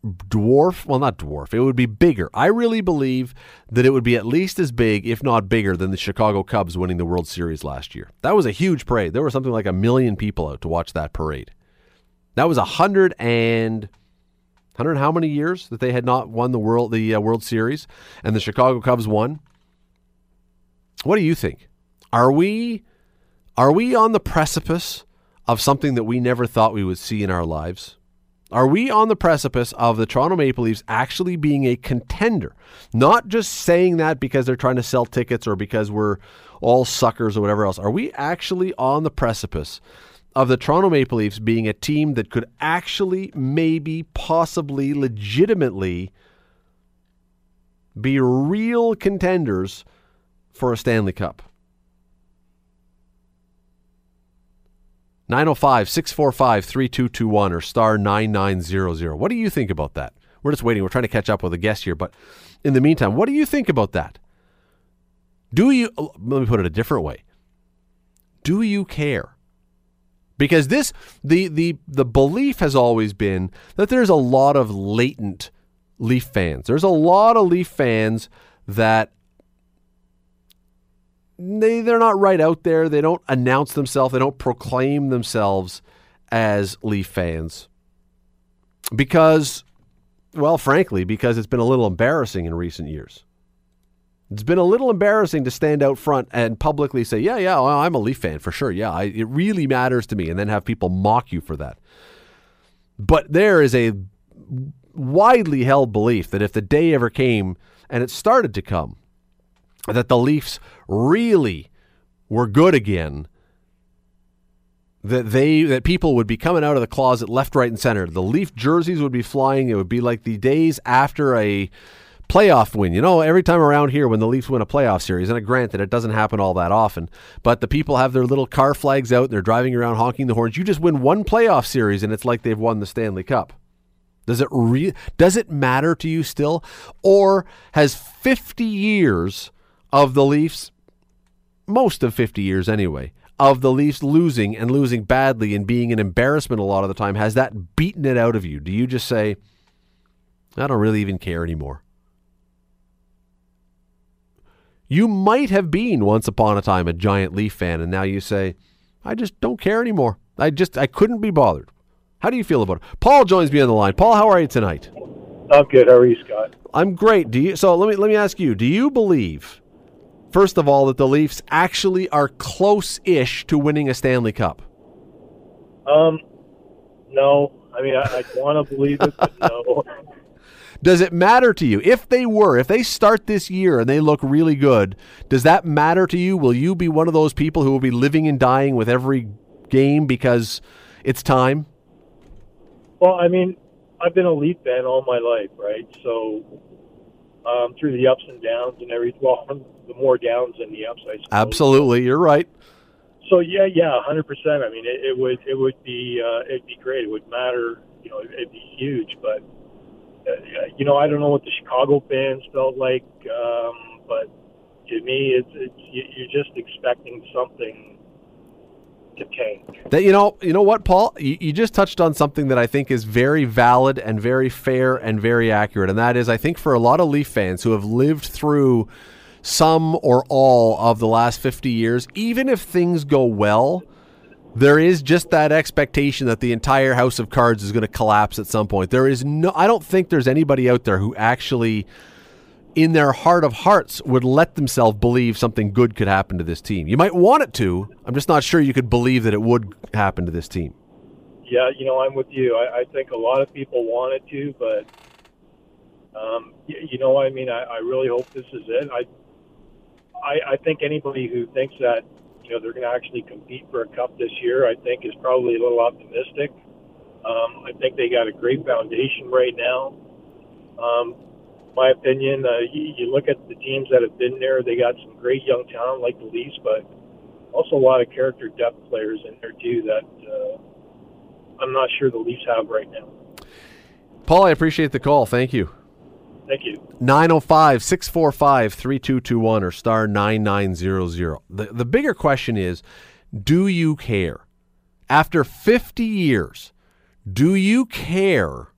[0.05, 2.29] dwarf, well, not dwarf, it would be bigger.
[2.35, 3.33] I really believe
[3.71, 6.77] that it would be at least as big, if not bigger, than the Chicago Cubs
[6.77, 8.11] winning the World Series last year.
[8.21, 9.15] That was a huge parade.
[9.15, 11.53] There were something like a million people out to watch that parade.
[12.35, 13.89] That was a hundred and
[14.77, 17.87] hundred how many years that they had not won the world the uh, World Series,
[18.23, 19.41] and the Chicago Cubs won.
[21.05, 21.69] What do you think?
[22.13, 22.85] Are we
[23.57, 25.05] are we on the precipice
[25.47, 27.97] of something that we never thought we would see in our lives?
[28.53, 32.55] Are we on the precipice of the Toronto Maple Leafs actually being a contender?
[32.93, 36.19] Not just saying that because they're trying to sell tickets or because we're
[36.61, 37.79] all suckers or whatever else.
[37.79, 39.81] Are we actually on the precipice
[40.37, 46.13] of the Toronto Maple Leafs being a team that could actually, maybe, possibly, legitimately
[47.99, 49.85] be real contenders
[50.57, 51.42] for a Stanley Cup?
[55.29, 59.16] 905 645 3221 or star 9900.
[59.16, 60.12] What do you think about that?
[60.42, 60.83] We're just waiting.
[60.83, 61.97] We're trying to catch up with a guest here.
[61.97, 62.14] But
[62.62, 64.19] in the meantime, what do you think about that?
[65.53, 67.25] Do you, oh, let me put it a different way.
[68.45, 69.37] Do you care?
[70.38, 70.92] Because this,
[71.25, 75.51] the, the, the belief has always been that there's a lot of latent
[75.99, 76.66] Leaf fans.
[76.66, 78.29] There's a lot of Leaf fans
[78.69, 79.12] that
[81.38, 82.88] they they're not right out there.
[82.88, 84.12] They don't announce themselves.
[84.12, 85.83] They don't proclaim themselves
[86.31, 87.68] as Leaf fans
[88.94, 89.64] because,
[90.35, 93.25] well, frankly, because it's been a little embarrassing in recent years.
[94.31, 97.66] It's been a little embarrassing to stand out front and publicly say, "Yeah, yeah, well,
[97.66, 98.72] I'm a Leaf fan for sure.
[98.72, 101.79] Yeah, I, it really matters to me," and then have people mock you for that.
[102.99, 103.92] But there is a
[104.94, 107.57] widely held belief that if the day ever came,
[107.88, 108.96] and it started to come,
[109.87, 111.70] that the Leafs really
[112.29, 113.29] were good again,
[115.03, 118.07] that they that people would be coming out of the closet left, right, and center.
[118.07, 119.68] The Leaf jerseys would be flying.
[119.68, 121.70] It would be like the days after a
[122.29, 122.92] playoff win.
[122.92, 125.40] You know, every time around here when the Leafs win a playoff series, and I
[125.40, 127.09] granted it doesn't happen all that often,
[127.42, 130.35] but the people have their little car flags out, and they're driving around honking the
[130.35, 130.57] horns.
[130.57, 133.53] You just win one playoff series and it's like they've won the Stanley Cup.
[134.27, 136.64] Does it re- does it matter to you still
[137.03, 139.53] or has 50 years
[139.97, 140.73] of the Leafs
[141.67, 145.99] most of 50 years anyway of the Leafs losing and losing badly and being an
[145.99, 148.61] embarrassment a lot of the time has that beaten it out of you?
[148.61, 149.37] Do you just say
[150.55, 151.83] I don't really even care anymore?
[154.87, 158.21] You might have been once upon a time a giant Leaf fan, and now you
[158.21, 158.55] say,
[159.03, 160.19] I just don't care anymore.
[160.39, 161.71] I just I couldn't be bothered.
[162.19, 162.83] How do you feel about it?
[163.01, 163.95] Paul joins me on the line.
[163.95, 164.91] Paul, how are you tonight?
[165.51, 165.89] I'm good.
[165.89, 166.55] How are you, Scott?
[166.75, 167.31] I'm great.
[167.31, 169.61] Do you so let me let me ask you, do you believe
[170.37, 174.61] first of all that the Leafs actually are close-ish to winning a Stanley Cup?
[175.87, 176.20] Um
[177.09, 177.53] no.
[177.75, 179.83] I mean I, I want to believe it, but no.
[180.83, 183.99] Does it matter to you if they were, if they start this year and they
[183.99, 184.94] look really good?
[185.31, 186.37] Does that matter to you?
[186.37, 189.29] Will you be one of those people who will be living and dying with every
[189.70, 190.61] game because
[191.03, 191.64] it's time?
[193.01, 193.57] Well, I mean,
[194.03, 195.88] I've been a Leaf fan all my life, right?
[196.03, 196.44] So
[197.47, 201.01] um, through the ups and downs and every well, the more downs than the ups,
[201.09, 201.29] I suppose.
[201.33, 202.49] Absolutely, you're right.
[203.31, 204.63] So yeah, yeah, hundred percent.
[204.63, 207.05] I mean, it, it would it would be uh, it'd be great.
[207.05, 209.43] It would matter, you know, it'd be huge, but
[210.27, 214.27] uh, you know, I don't know what the Chicago fans felt like, um, but
[214.89, 217.96] to me, it's, it's you're just expecting something
[219.17, 219.91] to tank.
[219.91, 222.67] That you know, you know what, Paul, you, you just touched on something that I
[222.67, 226.59] think is very valid and very fair and very accurate, and that is, I think
[226.59, 228.89] for a lot of Leaf fans who have lived through
[229.43, 233.85] some or all of the last 50 years, even if things go well,
[234.57, 238.39] there is just that expectation that the entire house of cards is going to collapse
[238.39, 238.91] at some point.
[238.91, 241.87] There is no I don't think there's anybody out there who actually
[242.77, 246.61] in their heart of hearts would let themselves believe something good could happen to this
[246.61, 246.87] team.
[246.87, 247.89] You might want it to.
[248.05, 250.75] I'm just not sure you could believe that it would happen to this team.
[251.43, 252.55] Yeah, you know, I'm with you.
[252.55, 257.17] I, I think a lot of people want it to, but um, you, you know,
[257.17, 258.91] I mean, I, I really hope this is it.
[258.93, 259.07] I,
[260.23, 262.03] I, I think anybody who thinks that
[262.45, 265.15] you know they're going to actually compete for a cup this year, I think is
[265.23, 266.51] probably a little optimistic.
[267.25, 269.95] Um, I think they got a great foundation right now.
[270.79, 271.26] Um,
[271.77, 274.95] my opinion, uh, you, you look at the teams that have been there; they got
[275.05, 276.89] some great young talent like the Leafs, but
[277.53, 282.11] also a lot of character depth players in there too that uh, I'm not sure
[282.11, 283.09] the Leafs have right now.
[284.25, 285.27] Paul, I appreciate the call.
[285.27, 285.71] Thank you.
[286.49, 286.77] Thank you.
[287.01, 291.39] 905 645 3221 or star 9900.
[291.51, 292.83] The, the bigger question is
[293.37, 294.41] do you care?
[295.09, 296.73] After 50 years,
[297.31, 298.69] do you care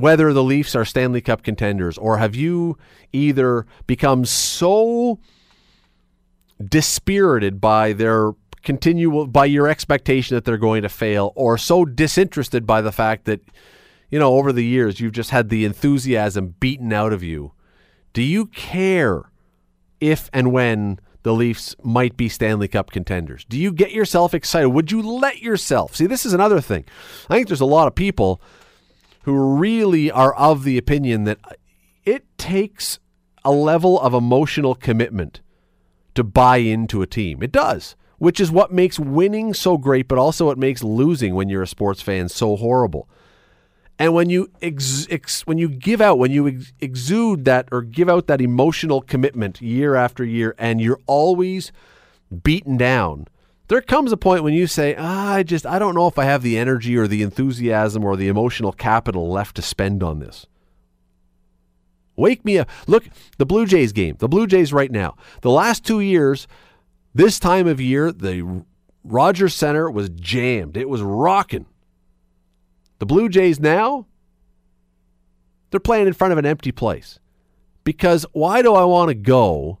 [0.00, 2.76] whether the Leafs are Stanley Cup contenders or have you
[3.12, 5.18] either become so
[6.64, 8.32] dispirited by their
[8.62, 13.24] continual by your expectation that they're going to fail or so disinterested by the fact
[13.26, 13.40] that
[14.10, 17.52] you know, over the years, you've just had the enthusiasm beaten out of you.
[18.12, 19.30] Do you care
[20.00, 23.44] if and when the Leafs might be Stanley Cup contenders?
[23.44, 24.68] Do you get yourself excited?
[24.68, 25.96] Would you let yourself?
[25.96, 26.84] See, this is another thing.
[27.28, 28.40] I think there's a lot of people
[29.26, 31.40] who really are of the opinion that
[32.04, 33.00] it takes
[33.44, 35.40] a level of emotional commitment
[36.14, 37.42] to buy into a team.
[37.42, 41.48] It does, which is what makes winning so great, but also what makes losing when
[41.48, 43.08] you're a sports fan so horrible.
[43.98, 47.82] And when you ex, ex, when you give out, when you ex, exude that or
[47.82, 51.72] give out that emotional commitment year after year, and you're always
[52.44, 53.26] beaten down,
[53.68, 56.24] there comes a point when you say, ah, "I just I don't know if I
[56.24, 60.46] have the energy or the enthusiasm or the emotional capital left to spend on this."
[62.16, 62.68] Wake me up.
[62.86, 63.04] Look,
[63.36, 64.16] the Blue Jays game.
[64.18, 65.16] The Blue Jays right now.
[65.42, 66.48] The last two years,
[67.14, 68.64] this time of year, the
[69.04, 70.76] Rogers Center was jammed.
[70.76, 71.66] It was rocking.
[72.98, 74.06] The Blue Jays now,
[75.70, 77.18] They're playing in front of an empty place.
[77.84, 79.78] Because why do I want to go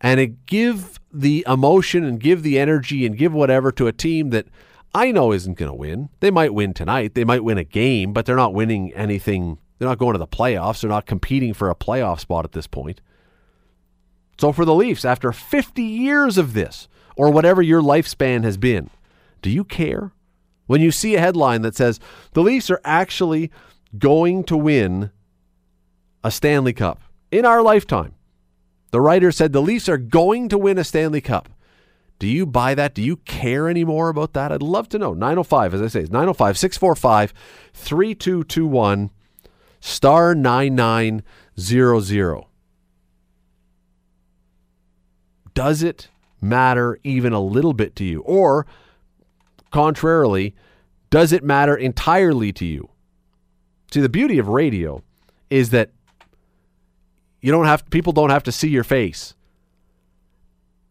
[0.00, 4.46] and give the emotion and give the energy and give whatever to a team that
[4.94, 6.08] I know isn't going to win?
[6.20, 7.14] They might win tonight.
[7.14, 9.58] They might win a game, but they're not winning anything.
[9.78, 10.80] They're not going to the playoffs.
[10.80, 13.00] They're not competing for a playoff spot at this point.
[14.38, 18.90] So for the Leafs, after 50 years of this, or whatever your lifespan has been,
[19.42, 20.12] do you care?
[20.66, 21.98] When you see a headline that says
[22.32, 23.50] the Leafs are actually
[23.98, 25.10] going to win
[26.22, 27.00] a Stanley Cup
[27.30, 28.14] in our lifetime,
[28.90, 31.48] the writer said the Leafs are going to win a Stanley Cup.
[32.18, 32.94] Do you buy that?
[32.94, 34.50] Do you care anymore about that?
[34.50, 35.14] I'd love to know.
[35.14, 37.32] 905, as I say, 905 645
[37.74, 39.10] 3221
[39.80, 42.44] star 9900.
[45.54, 46.08] Does it
[46.40, 48.20] matter even a little bit to you?
[48.22, 48.66] Or,
[49.70, 50.54] contrarily,
[51.10, 52.90] does it matter entirely to you?
[53.92, 55.02] See, the beauty of radio
[55.50, 55.90] is that
[57.40, 59.34] you don't have people don't have to see your face.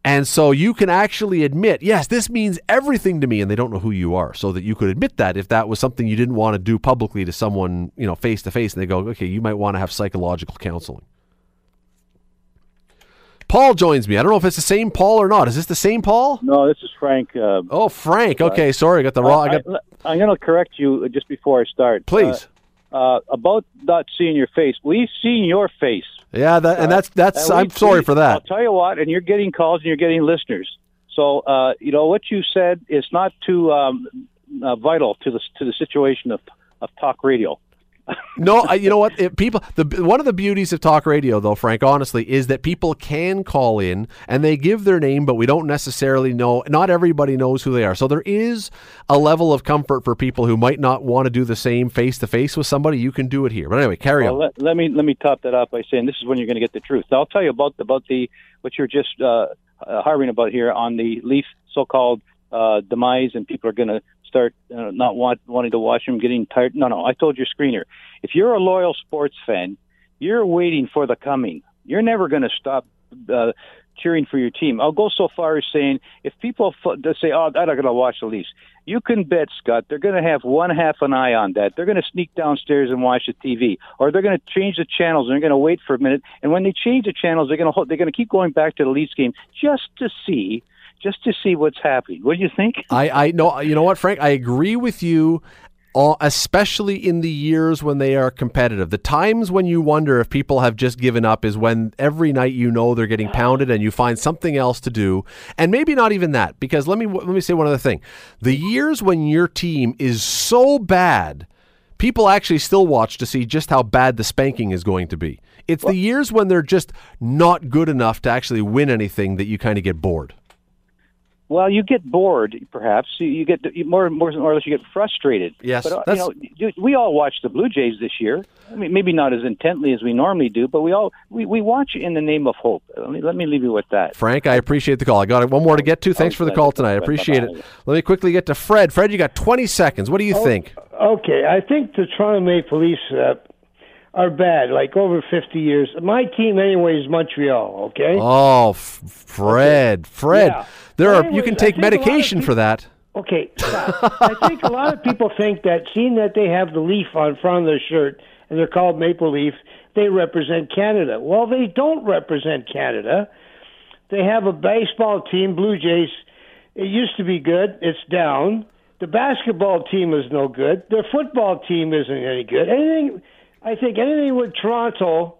[0.04, 3.70] And so you can actually admit, yes, this means everything to me, and they don't
[3.70, 4.32] know who you are.
[4.32, 6.78] So that you could admit that if that was something you didn't want to do
[6.78, 9.74] publicly to someone, you know, face to face, and they go, okay, you might want
[9.74, 11.04] to have psychological counseling.
[13.48, 14.18] Paul joins me.
[14.18, 15.48] I don't know if it's the same Paul or not.
[15.48, 16.38] Is this the same Paul?
[16.42, 17.34] No, this is Frank.
[17.34, 18.40] Uh, oh, Frank.
[18.40, 19.48] Okay, sorry, I got the wrong.
[19.48, 19.82] I got...
[20.04, 22.04] I, am going to correct you just before I start.
[22.06, 22.46] Please.
[22.92, 26.04] Uh, uh, about not seeing your face, we've seen your face.
[26.32, 27.50] Yeah, that, and that's that's.
[27.50, 28.32] I'm sorry for that.
[28.32, 30.68] I'll tell you what, and you're getting calls and you're getting listeners.
[31.14, 34.06] So uh, you know what you said is not too um,
[34.62, 36.40] uh, vital to the to the situation of
[36.82, 37.58] of talk radio
[38.36, 39.18] no, I, you know what?
[39.18, 42.62] It, people, the one of the beauties of talk radio, though, Frank, honestly, is that
[42.62, 46.62] people can call in and they give their name, but we don't necessarily know.
[46.68, 48.70] Not everybody knows who they are, so there is
[49.08, 52.18] a level of comfort for people who might not want to do the same face
[52.18, 52.98] to face with somebody.
[52.98, 53.68] You can do it here.
[53.68, 54.40] But anyway, carry well, on.
[54.40, 56.56] Let, let, me let me top that up by saying this is when you're going
[56.56, 57.04] to get the truth.
[57.12, 58.30] I'll tell you about about the
[58.60, 59.46] what you're just uh,
[59.86, 64.54] uh, about here on the Leaf so-called uh, demise, and people are going to start
[64.72, 66.74] uh, not want, wanting to watch them, getting tired.
[66.74, 67.04] No, no.
[67.04, 67.82] I told your screener.
[68.22, 69.76] If you're a loyal sports fan,
[70.18, 71.62] you're waiting for the coming.
[71.84, 72.86] You're never going to stop
[73.32, 73.52] uh,
[73.96, 74.80] cheering for your team.
[74.80, 77.92] I'll go so far as saying if people f- say, "Oh, I'm not going to
[77.92, 78.48] watch the Leafs,"
[78.88, 81.74] you can bet, Scott, they're going to have one half an eye on that.
[81.76, 84.86] They're going to sneak downstairs and watch the TV, or they're going to change the
[84.86, 86.22] channels and they're going to wait for a minute.
[86.42, 88.76] And when they change the channels, they're going to they're going to keep going back
[88.76, 90.62] to the Leafs game just to see
[91.02, 92.22] just to see what's happening.
[92.22, 92.76] What do you think?
[92.90, 94.20] I, I know, you know what, Frank?
[94.20, 95.42] I agree with you.
[96.20, 98.90] especially in the years when they are competitive.
[98.90, 102.52] The times when you wonder if people have just given up is when every night
[102.52, 105.24] you know they're getting pounded and you find something else to do.
[105.56, 108.00] And maybe not even that because let me let me say one other thing.
[108.40, 111.46] The years when your team is so bad,
[111.98, 115.40] people actually still watch to see just how bad the spanking is going to be.
[115.66, 119.58] It's the years when they're just not good enough to actually win anything that you
[119.58, 120.34] kind of get bored.
[121.48, 123.08] Well, you get bored, perhaps.
[123.18, 125.54] You get more, more more or less, you get frustrated.
[125.62, 128.44] Yes, but uh, you know, we all watch the Blue Jays this year.
[128.70, 131.62] I mean, maybe not as intently as we normally do, but we all we, we
[131.62, 132.82] watch in the name of hope.
[132.96, 134.14] Let me, let me leave you with that.
[134.14, 135.20] Frank, I appreciate the call.
[135.20, 136.12] I got one more to get to.
[136.12, 136.92] Thanks for the call tonight.
[136.92, 137.64] I appreciate it.
[137.86, 138.92] Let me quickly get to Fred.
[138.92, 140.10] Fred, you got 20 seconds.
[140.10, 140.74] What do you oh, think?
[141.00, 143.34] Okay, I think the Toronto Maple Leafs uh,
[144.18, 145.88] are bad, like over 50 years.
[146.02, 148.16] My team, anyway, is Montreal, okay?
[148.18, 150.00] Oh, f- Fred.
[150.00, 150.10] Okay.
[150.10, 150.48] Fred.
[150.48, 150.66] Yeah.
[150.96, 152.84] There are you can take medication people, for that.
[153.14, 153.52] Okay.
[153.60, 157.38] I think a lot of people think that seeing that they have the leaf on
[157.40, 159.54] front of their shirt and they're called Maple Leaf,
[159.94, 161.20] they represent Canada.
[161.20, 163.28] Well, they don't represent Canada.
[164.10, 166.08] They have a baseball team, Blue Jays.
[166.74, 167.78] It used to be good.
[167.82, 168.66] It's down.
[169.00, 170.82] The basketball team is no good.
[170.90, 172.68] Their football team isn't any good.
[172.68, 173.22] Anything
[173.62, 175.38] I think anything with Toronto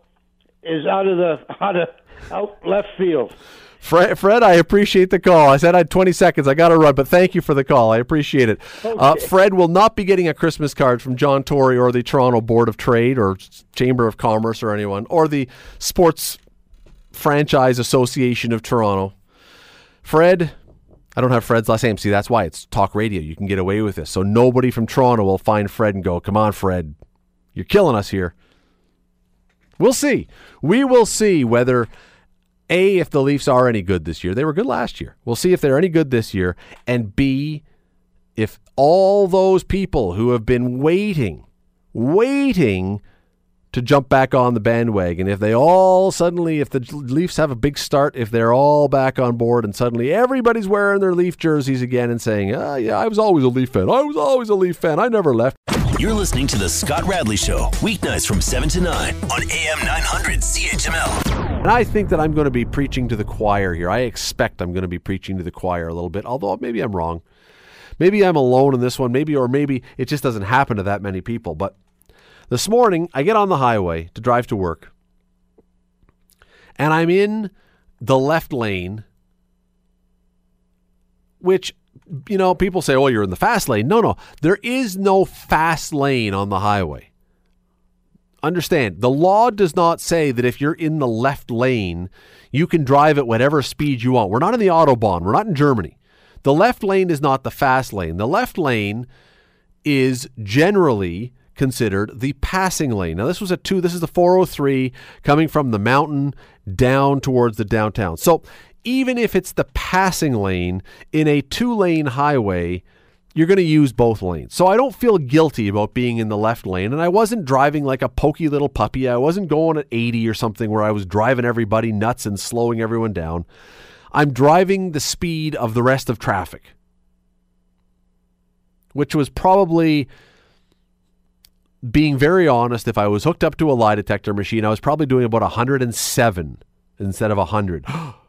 [0.62, 1.88] is out of the out of
[2.30, 3.34] out left field.
[3.80, 5.50] Fred, Fred, I appreciate the call.
[5.50, 6.48] I said I had 20 seconds.
[6.48, 7.92] I got to run, but thank you for the call.
[7.92, 8.60] I appreciate it.
[8.84, 8.98] Uh, okay.
[8.98, 12.40] Uh, Fred will not be getting a Christmas card from John Tory or the Toronto
[12.40, 13.36] Board of Trade or
[13.76, 15.48] Chamber of Commerce or anyone or the
[15.78, 16.38] Sports
[17.12, 19.14] Franchise Association of Toronto.
[20.02, 20.52] Fred,
[21.16, 21.98] I don't have Fred's last name.
[21.98, 23.20] See, that's why it's talk radio.
[23.20, 24.10] You can get away with this.
[24.10, 26.94] So nobody from Toronto will find Fred and go, "Come on, Fred,
[27.59, 28.34] you're killing us here.
[29.80, 30.28] We'll see.
[30.62, 31.88] We will see whether
[32.70, 34.32] A, if the Leafs are any good this year.
[34.32, 35.16] They were good last year.
[35.24, 36.54] We'll see if they're any good this year.
[36.86, 37.64] And B,
[38.36, 41.46] if all those people who have been waiting,
[41.92, 43.00] waiting
[43.72, 47.56] to jump back on the bandwagon, if they all suddenly, if the Leafs have a
[47.56, 51.82] big start, if they're all back on board and suddenly everybody's wearing their Leaf jerseys
[51.82, 53.90] again and saying, ah, yeah, I was always a Leaf fan.
[53.90, 55.00] I was always a Leaf fan.
[55.00, 55.56] I never left.
[55.99, 60.38] You're listening to The Scott Radley Show, weeknights from 7 to 9 on AM 900
[60.38, 61.59] CHML.
[61.59, 63.90] And I think that I'm going to be preaching to the choir here.
[63.90, 66.82] I expect I'm going to be preaching to the choir a little bit, although maybe
[66.82, 67.22] I'm wrong.
[67.99, 71.03] Maybe I'm alone in this one, maybe, or maybe it just doesn't happen to that
[71.03, 71.57] many people.
[71.57, 71.76] But
[72.49, 74.92] this morning, I get on the highway to drive to work,
[76.76, 77.51] and I'm in
[78.01, 79.03] the left lane,
[81.40, 81.74] which
[82.28, 83.88] you know, people say, oh, you're in the fast lane.
[83.88, 87.11] No, no, there is no fast lane on the highway.
[88.42, 92.09] Understand, the law does not say that if you're in the left lane,
[92.52, 94.30] you can drive at whatever speed you want.
[94.30, 95.98] We're not in the Autobahn, we're not in Germany.
[96.44, 98.16] The left lane is not the fast lane.
[98.16, 99.06] The left lane
[99.84, 103.16] is generally considered the passing lane.
[103.16, 104.92] Now, this was a two, this is the 403
[105.24, 106.32] coming from the mountain
[106.72, 108.16] down towards the downtown.
[108.16, 108.42] So,
[108.85, 112.83] even if it's the passing lane in a two lane highway,
[113.35, 114.55] you're going to use both lanes.
[114.55, 116.93] So I don't feel guilty about being in the left lane.
[116.93, 119.09] And I wasn't driving like a pokey little puppy.
[119.09, 122.81] I wasn't going at 80 or something where I was driving everybody nuts and slowing
[122.81, 123.45] everyone down.
[124.12, 126.74] I'm driving the speed of the rest of traffic,
[128.93, 130.09] which was probably
[131.89, 132.89] being very honest.
[132.89, 135.43] If I was hooked up to a lie detector machine, I was probably doing about
[135.43, 136.62] 107
[136.99, 137.85] instead of 100.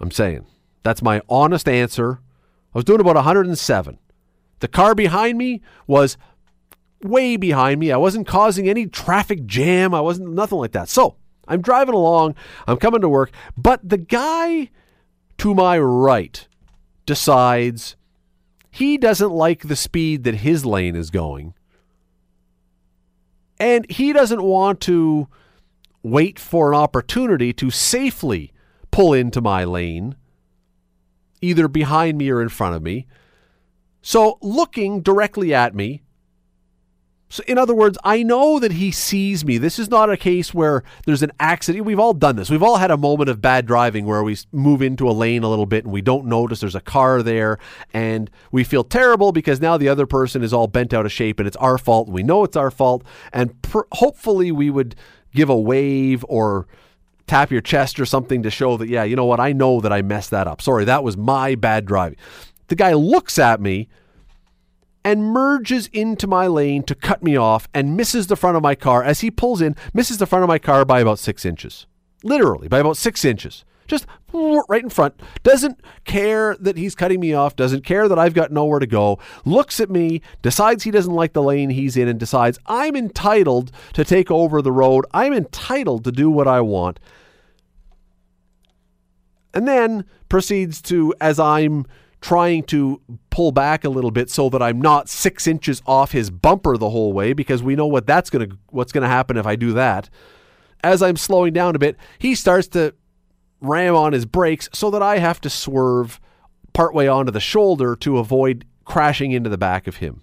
[0.00, 0.46] I'm saying.
[0.82, 2.20] That's my honest answer.
[2.74, 3.98] I was doing about 107.
[4.60, 6.16] The car behind me was
[7.02, 7.92] way behind me.
[7.92, 9.94] I wasn't causing any traffic jam.
[9.94, 10.88] I wasn't nothing like that.
[10.88, 11.16] So
[11.48, 12.34] I'm driving along.
[12.66, 13.30] I'm coming to work.
[13.56, 14.70] But the guy
[15.38, 16.46] to my right
[17.04, 17.96] decides
[18.70, 21.54] he doesn't like the speed that his lane is going.
[23.58, 25.28] And he doesn't want to
[26.02, 28.52] wait for an opportunity to safely
[28.96, 30.16] pull into my lane,
[31.42, 33.06] either behind me or in front of me.
[34.00, 36.02] So, looking directly at me,
[37.28, 39.58] so in other words, I know that he sees me.
[39.58, 41.84] This is not a case where there's an accident.
[41.84, 42.48] We've all done this.
[42.48, 45.50] We've all had a moment of bad driving where we move into a lane a
[45.50, 47.58] little bit and we don't notice there's a car there
[47.92, 51.38] and we feel terrible because now the other person is all bent out of shape
[51.38, 54.94] and it's our fault we know it's our fault and pr- hopefully we would
[55.34, 56.68] give a wave or
[57.26, 59.92] tap your chest or something to show that, yeah, you know what, I know that
[59.92, 60.62] I messed that up.
[60.62, 62.18] Sorry, that was my bad driving.
[62.68, 63.88] The guy looks at me
[65.04, 68.74] and merges into my lane to cut me off and misses the front of my
[68.74, 71.86] car as he pulls in, misses the front of my car by about six inches.
[72.24, 73.64] Literally, by about six inches.
[73.86, 75.20] Just right in front.
[75.42, 79.18] Doesn't care that he's cutting me off, doesn't care that I've got nowhere to go,
[79.44, 83.72] looks at me, decides he doesn't like the lane he's in, and decides I'm entitled
[83.94, 85.06] to take over the road.
[85.12, 87.00] I'm entitled to do what I want
[89.56, 91.86] and then proceeds to, as I'm
[92.20, 96.28] trying to pull back a little bit so that I'm not six inches off his
[96.28, 99.56] bumper the whole way, because we know what that's gonna what's gonna happen if I
[99.56, 100.10] do that.
[100.84, 102.94] As I'm slowing down a bit, he starts to
[103.60, 106.20] ram on his brakes so that I have to swerve
[106.72, 110.22] partway onto the shoulder to avoid crashing into the back of him.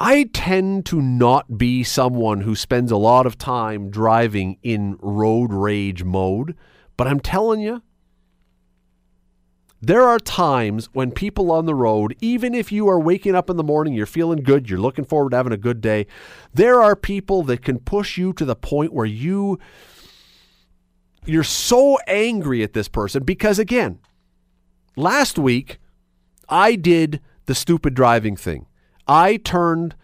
[0.00, 5.52] I tend to not be someone who spends a lot of time driving in road
[5.52, 6.56] rage mode,
[6.96, 7.82] but I'm telling you,
[9.84, 13.56] there are times when people on the road, even if you are waking up in
[13.56, 16.06] the morning, you're feeling good, you're looking forward to having a good day,
[16.54, 19.58] there are people that can push you to the point where you
[21.24, 23.98] you're so angry at this person because again,
[24.96, 25.78] last week
[26.48, 28.66] I did the stupid driving thing.
[29.08, 29.96] I turned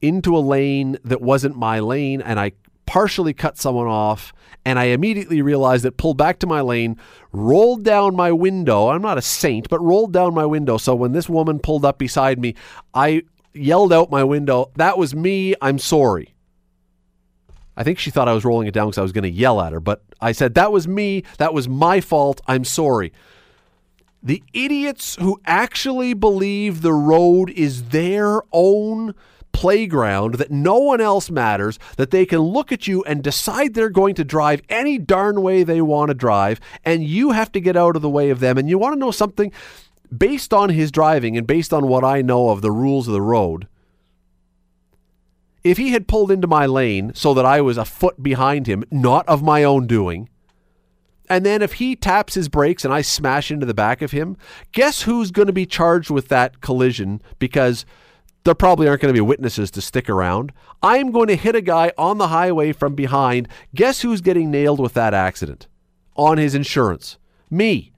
[0.00, 2.52] into a lane that wasn't my lane and I
[2.86, 4.32] partially cut someone off
[4.66, 6.96] and I immediately realized that pulled back to my lane,
[7.30, 8.88] rolled down my window.
[8.88, 10.76] I'm not a saint, but rolled down my window.
[10.76, 12.56] So when this woman pulled up beside me,
[12.92, 13.22] I
[13.54, 15.54] yelled out my window, That was me.
[15.62, 16.34] I'm sorry.
[17.76, 19.60] I think she thought I was rolling it down because I was going to yell
[19.60, 21.22] at her, but I said, That was me.
[21.38, 22.40] That was my fault.
[22.48, 23.12] I'm sorry.
[24.20, 29.14] The idiots who actually believe the road is their own
[29.56, 33.88] playground, that no one else matters, that they can look at you and decide they're
[33.88, 37.74] going to drive any darn way they want to drive, and you have to get
[37.74, 38.58] out of the way of them.
[38.58, 39.50] And you want to know something?
[40.14, 43.22] Based on his driving and based on what I know of the rules of the
[43.22, 43.66] road,
[45.64, 48.84] if he had pulled into my lane so that I was a foot behind him,
[48.90, 50.28] not of my own doing,
[51.30, 54.36] and then if he taps his brakes and I smash into the back of him,
[54.72, 57.86] guess who's going to be charged with that collision because
[58.46, 60.52] there probably aren't going to be witnesses to stick around.
[60.82, 63.48] I'm going to hit a guy on the highway from behind.
[63.74, 65.66] Guess who's getting nailed with that accident?
[66.14, 67.18] On his insurance.
[67.50, 67.92] Me.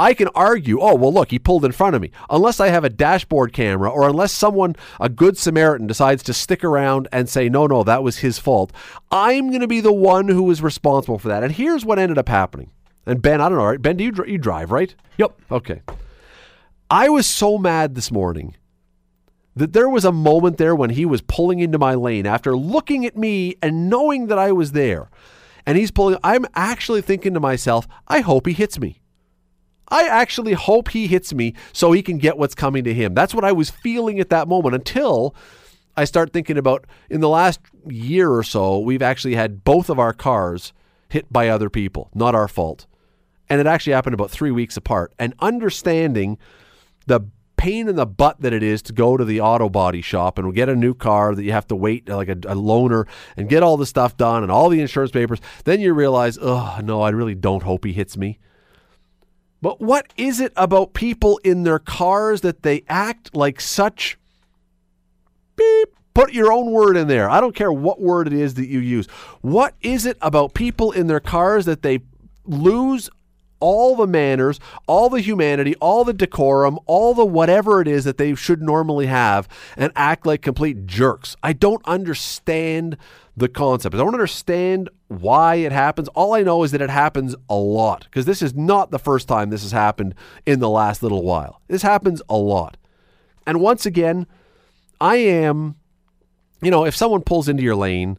[0.00, 2.10] I can argue, oh, well, look, he pulled in front of me.
[2.28, 6.62] Unless I have a dashboard camera or unless someone, a good Samaritan, decides to stick
[6.62, 8.72] around and say, no, no, that was his fault,
[9.10, 11.42] I'm going to be the one who is responsible for that.
[11.42, 12.70] And here's what ended up happening.
[13.06, 13.80] And Ben, I don't know, right?
[13.80, 14.94] Ben, do you, you drive, right?
[15.18, 15.40] Yep.
[15.50, 15.82] Okay.
[16.90, 18.54] I was so mad this morning
[19.58, 23.04] that there was a moment there when he was pulling into my lane after looking
[23.04, 25.10] at me and knowing that I was there.
[25.66, 29.00] And he's pulling, I'm actually thinking to myself, I hope he hits me.
[29.88, 33.14] I actually hope he hits me so he can get what's coming to him.
[33.14, 35.34] That's what I was feeling at that moment until
[35.96, 39.98] I start thinking about in the last year or so, we've actually had both of
[39.98, 40.72] our cars
[41.08, 42.86] hit by other people, not our fault.
[43.48, 45.12] And it actually happened about three weeks apart.
[45.18, 46.38] And understanding
[47.06, 47.22] the
[47.58, 50.54] pain in the butt that it is to go to the auto body shop and
[50.54, 53.06] get a new car that you have to wait like a, a loaner
[53.36, 56.78] and get all the stuff done and all the insurance papers, then you realize, oh,
[56.82, 58.38] no, I really don't hope he hits me.
[59.60, 64.16] But what is it about people in their cars that they act like such
[65.56, 65.88] beep?
[66.14, 67.28] Put your own word in there.
[67.28, 69.06] I don't care what word it is that you use.
[69.40, 72.00] What is it about people in their cars that they
[72.44, 73.10] lose
[73.60, 78.18] all the manners, all the humanity, all the decorum, all the whatever it is that
[78.18, 81.36] they should normally have and act like complete jerks?
[81.42, 82.96] I don't understand
[83.36, 83.94] the concept.
[83.94, 86.08] I don't understand why it happens.
[86.08, 89.28] All I know is that it happens a lot because this is not the first
[89.28, 91.60] time this has happened in the last little while.
[91.68, 92.76] This happens a lot.
[93.46, 94.26] And once again,
[95.00, 95.76] I am,
[96.60, 98.18] you know, if someone pulls into your lane,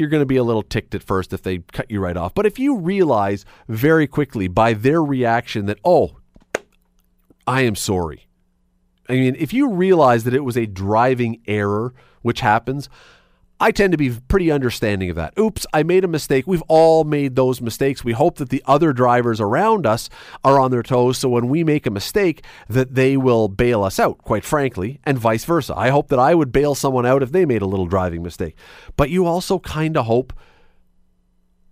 [0.00, 2.34] you're going to be a little ticked at first if they cut you right off.
[2.34, 6.16] But if you realize very quickly by their reaction that, oh,
[7.46, 8.26] I am sorry.
[9.08, 11.92] I mean, if you realize that it was a driving error,
[12.22, 12.88] which happens,
[13.62, 15.38] I tend to be pretty understanding of that.
[15.38, 16.46] Oops, I made a mistake.
[16.46, 18.02] We've all made those mistakes.
[18.02, 20.08] We hope that the other drivers around us
[20.42, 24.00] are on their toes so when we make a mistake that they will bail us
[24.00, 25.74] out, quite frankly, and vice versa.
[25.76, 28.56] I hope that I would bail someone out if they made a little driving mistake.
[28.96, 30.32] But you also kind of hope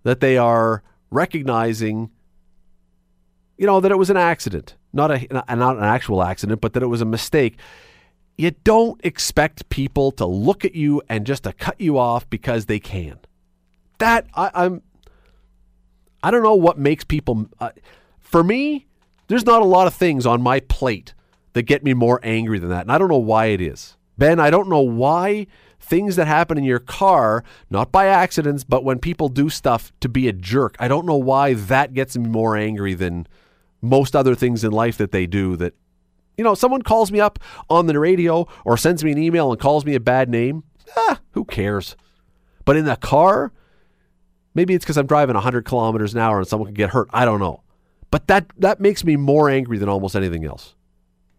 [0.03, 2.11] that they are recognizing
[3.57, 6.83] you know that it was an accident, not a not an actual accident, but that
[6.83, 7.57] it was a mistake
[8.39, 12.67] you don't expect people to look at you and just to cut you off because
[12.67, 13.19] they can.
[13.97, 14.81] That I, I'm.
[16.23, 17.49] I don't know what makes people.
[17.59, 17.71] Uh,
[18.21, 18.87] for me,
[19.27, 21.13] there's not a lot of things on my plate
[21.51, 23.97] that get me more angry than that, and I don't know why it is.
[24.17, 25.45] Ben, I don't know why
[25.81, 30.07] things that happen in your car, not by accidents, but when people do stuff to
[30.07, 33.27] be a jerk, I don't know why that gets me more angry than
[33.81, 35.73] most other things in life that they do that
[36.39, 37.37] you know, someone calls me up
[37.69, 40.63] on the radio or sends me an email and calls me a bad name.
[40.95, 41.97] Ah, who cares?
[42.63, 43.51] But in the car,
[44.55, 47.09] maybe it's because I'm driving 100 kilometers an hour and someone could get hurt.
[47.11, 47.63] I don't know.
[48.09, 50.75] But that that makes me more angry than almost anything else.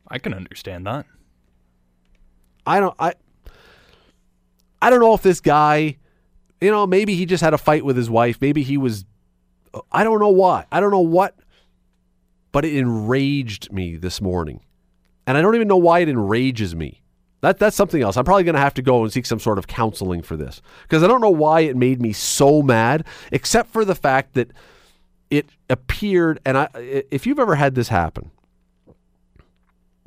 [0.07, 1.07] I can understand that.
[2.67, 3.15] I don't I
[4.83, 5.97] I don't know if this guy,
[6.61, 8.37] you know, maybe he just had a fight with his wife.
[8.43, 9.07] Maybe he was
[9.91, 10.67] I don't know why.
[10.71, 11.37] I don't know what
[12.53, 14.61] but it enraged me this morning
[15.27, 17.01] and I don't even know why it enrages me.
[17.41, 18.17] That that's something else.
[18.17, 20.61] I'm probably going to have to go and seek some sort of counseling for this
[20.83, 24.51] because I don't know why it made me so mad, except for the fact that
[25.31, 26.41] it appeared.
[26.45, 26.69] And I,
[27.11, 28.31] if you've ever had this happen,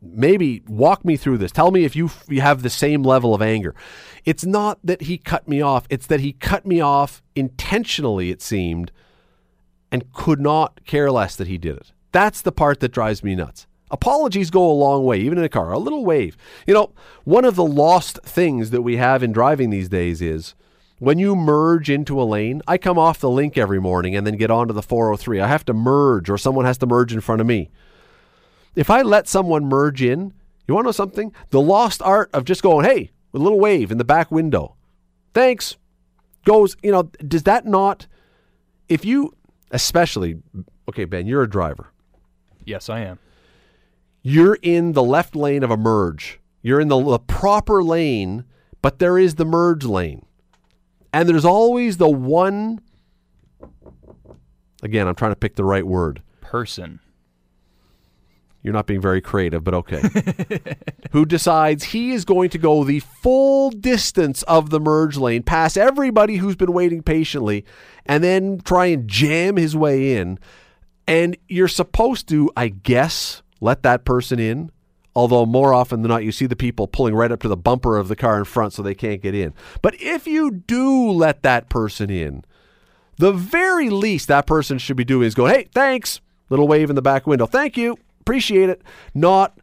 [0.01, 1.51] maybe walk me through this.
[1.51, 3.73] Tell me if you you have the same level of anger.
[4.25, 8.29] It's not that he cut me off; it's that he cut me off intentionally.
[8.29, 8.91] It seemed,
[9.91, 11.91] and could not care less that he did it.
[12.11, 13.65] That's the part that drives me nuts.
[13.93, 15.71] Apologies go a long way, even in a car.
[15.71, 16.35] A little wave.
[16.65, 16.91] You know,
[17.25, 20.55] one of the lost things that we have in driving these days is
[20.97, 22.63] when you merge into a lane.
[22.67, 25.39] I come off the Linc every morning and then get onto the 403.
[25.39, 27.69] I have to merge, or someone has to merge in front of me.
[28.75, 30.33] If I let someone merge in,
[30.67, 31.31] you want to know something?
[31.51, 34.75] The lost art of just going, hey, a little wave in the back window.
[35.35, 35.77] Thanks.
[36.45, 38.07] Goes, you know, does that not,
[38.89, 39.35] if you,
[39.69, 40.41] especially,
[40.89, 41.91] okay, Ben, you're a driver.
[42.65, 43.19] Yes, I am
[44.23, 46.39] you're in the left lane of a merge.
[46.61, 48.45] You're in the, the proper lane,
[48.81, 50.25] but there is the merge lane.
[51.11, 52.81] And there's always the one
[54.81, 56.21] again, I'm trying to pick the right word.
[56.41, 56.99] Person.
[58.61, 60.01] You're not being very creative, but okay.
[61.11, 65.75] Who decides he is going to go the full distance of the merge lane, pass
[65.75, 67.65] everybody who's been waiting patiently,
[68.05, 70.39] and then try and jam his way in.
[71.05, 74.71] And you're supposed to, I guess, let that person in.
[75.15, 77.97] Although more often than not, you see the people pulling right up to the bumper
[77.97, 79.53] of the car in front so they can't get in.
[79.81, 82.43] But if you do let that person in,
[83.17, 86.19] the very least that person should be doing is going, hey, thanks.
[86.49, 87.45] Little wave in the back window.
[87.45, 87.97] Thank you.
[88.21, 88.81] Appreciate it.
[89.13, 89.57] Not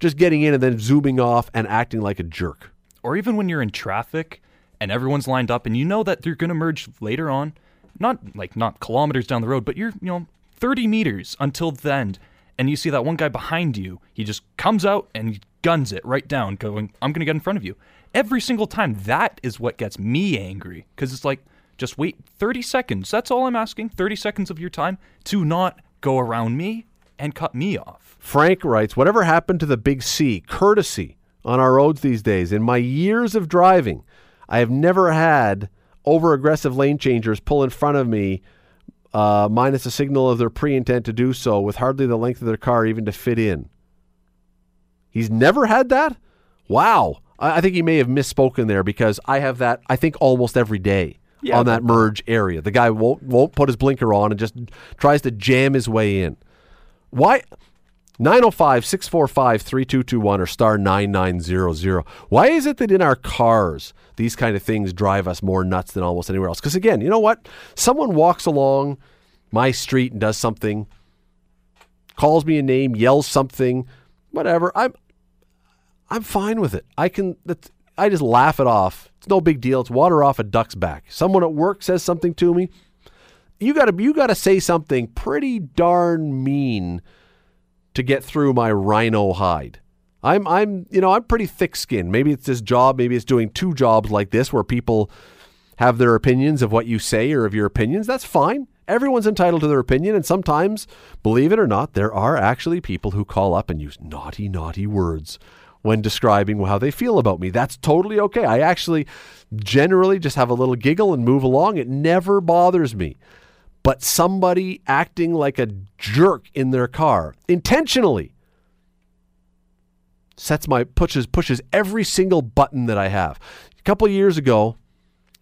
[0.00, 2.70] just getting in and then zooming off and acting like a jerk.
[3.02, 4.42] Or even when you're in traffic
[4.80, 7.54] and everyone's lined up and you know that they're going to merge later on,
[7.98, 10.26] not like not kilometers down the road, but you're, you know,
[10.56, 12.18] 30 meters until the end
[12.60, 16.04] and you see that one guy behind you, he just comes out and guns it
[16.04, 17.74] right down going, "I'm going to get in front of you."
[18.14, 21.42] Every single time that is what gets me angry cuz it's like
[21.78, 23.10] just wait 30 seconds.
[23.10, 23.88] That's all I'm asking.
[23.88, 26.84] 30 seconds of your time to not go around me
[27.18, 28.18] and cut me off.
[28.18, 32.52] Frank writes, Whatever happened to the big C, courtesy on our roads these days?
[32.52, 34.04] In my years of driving,
[34.50, 35.70] I have never had
[36.04, 38.42] over aggressive lane changers pull in front of me,
[39.12, 42.40] uh, minus a signal of their pre intent to do so, with hardly the length
[42.40, 43.68] of their car even to fit in.
[45.10, 46.16] He's never had that?
[46.68, 47.18] Wow.
[47.38, 50.56] I, I think he may have misspoken there because I have that, I think, almost
[50.56, 51.16] every day.
[51.42, 54.54] Yeah, on that merge area, the guy won't won't put his blinker on and just
[54.98, 56.36] tries to jam his way in.
[57.08, 57.42] Why?
[58.20, 62.04] 905 645 3221 or star 9900.
[62.28, 65.92] Why is it that in our cars, these kind of things drive us more nuts
[65.92, 66.60] than almost anywhere else?
[66.60, 67.48] Because again, you know what?
[67.74, 68.98] Someone walks along
[69.50, 70.86] my street and does something,
[72.16, 73.88] calls me a name, yells something,
[74.32, 74.70] whatever.
[74.74, 74.92] I'm
[76.10, 76.84] I'm fine with it.
[76.98, 77.36] I can
[77.96, 79.10] I just laugh it off.
[79.16, 79.80] It's no big deal.
[79.80, 81.04] It's water off a duck's back.
[81.08, 82.68] Someone at work says something to me.
[83.58, 87.00] You got to you got to say something pretty darn mean
[87.94, 89.80] to get through my rhino hide.
[90.22, 92.12] I'm I'm you know I'm pretty thick skinned.
[92.12, 92.98] Maybe it's this job.
[92.98, 95.10] Maybe it's doing two jobs like this where people
[95.76, 98.06] have their opinions of what you say or of your opinions.
[98.06, 98.68] That's fine.
[98.86, 100.86] Everyone's entitled to their opinion, and sometimes,
[101.22, 104.86] believe it or not, there are actually people who call up and use naughty, naughty
[104.86, 105.38] words
[105.82, 107.48] when describing how they feel about me.
[107.48, 108.44] That's totally okay.
[108.44, 109.06] I actually
[109.54, 111.78] generally just have a little giggle and move along.
[111.78, 113.16] It never bothers me
[113.82, 115.68] but somebody acting like a
[116.00, 118.34] jerk in their car intentionally
[120.36, 123.38] sets my pushes pushes every single button that I have.
[123.78, 124.76] A couple years ago,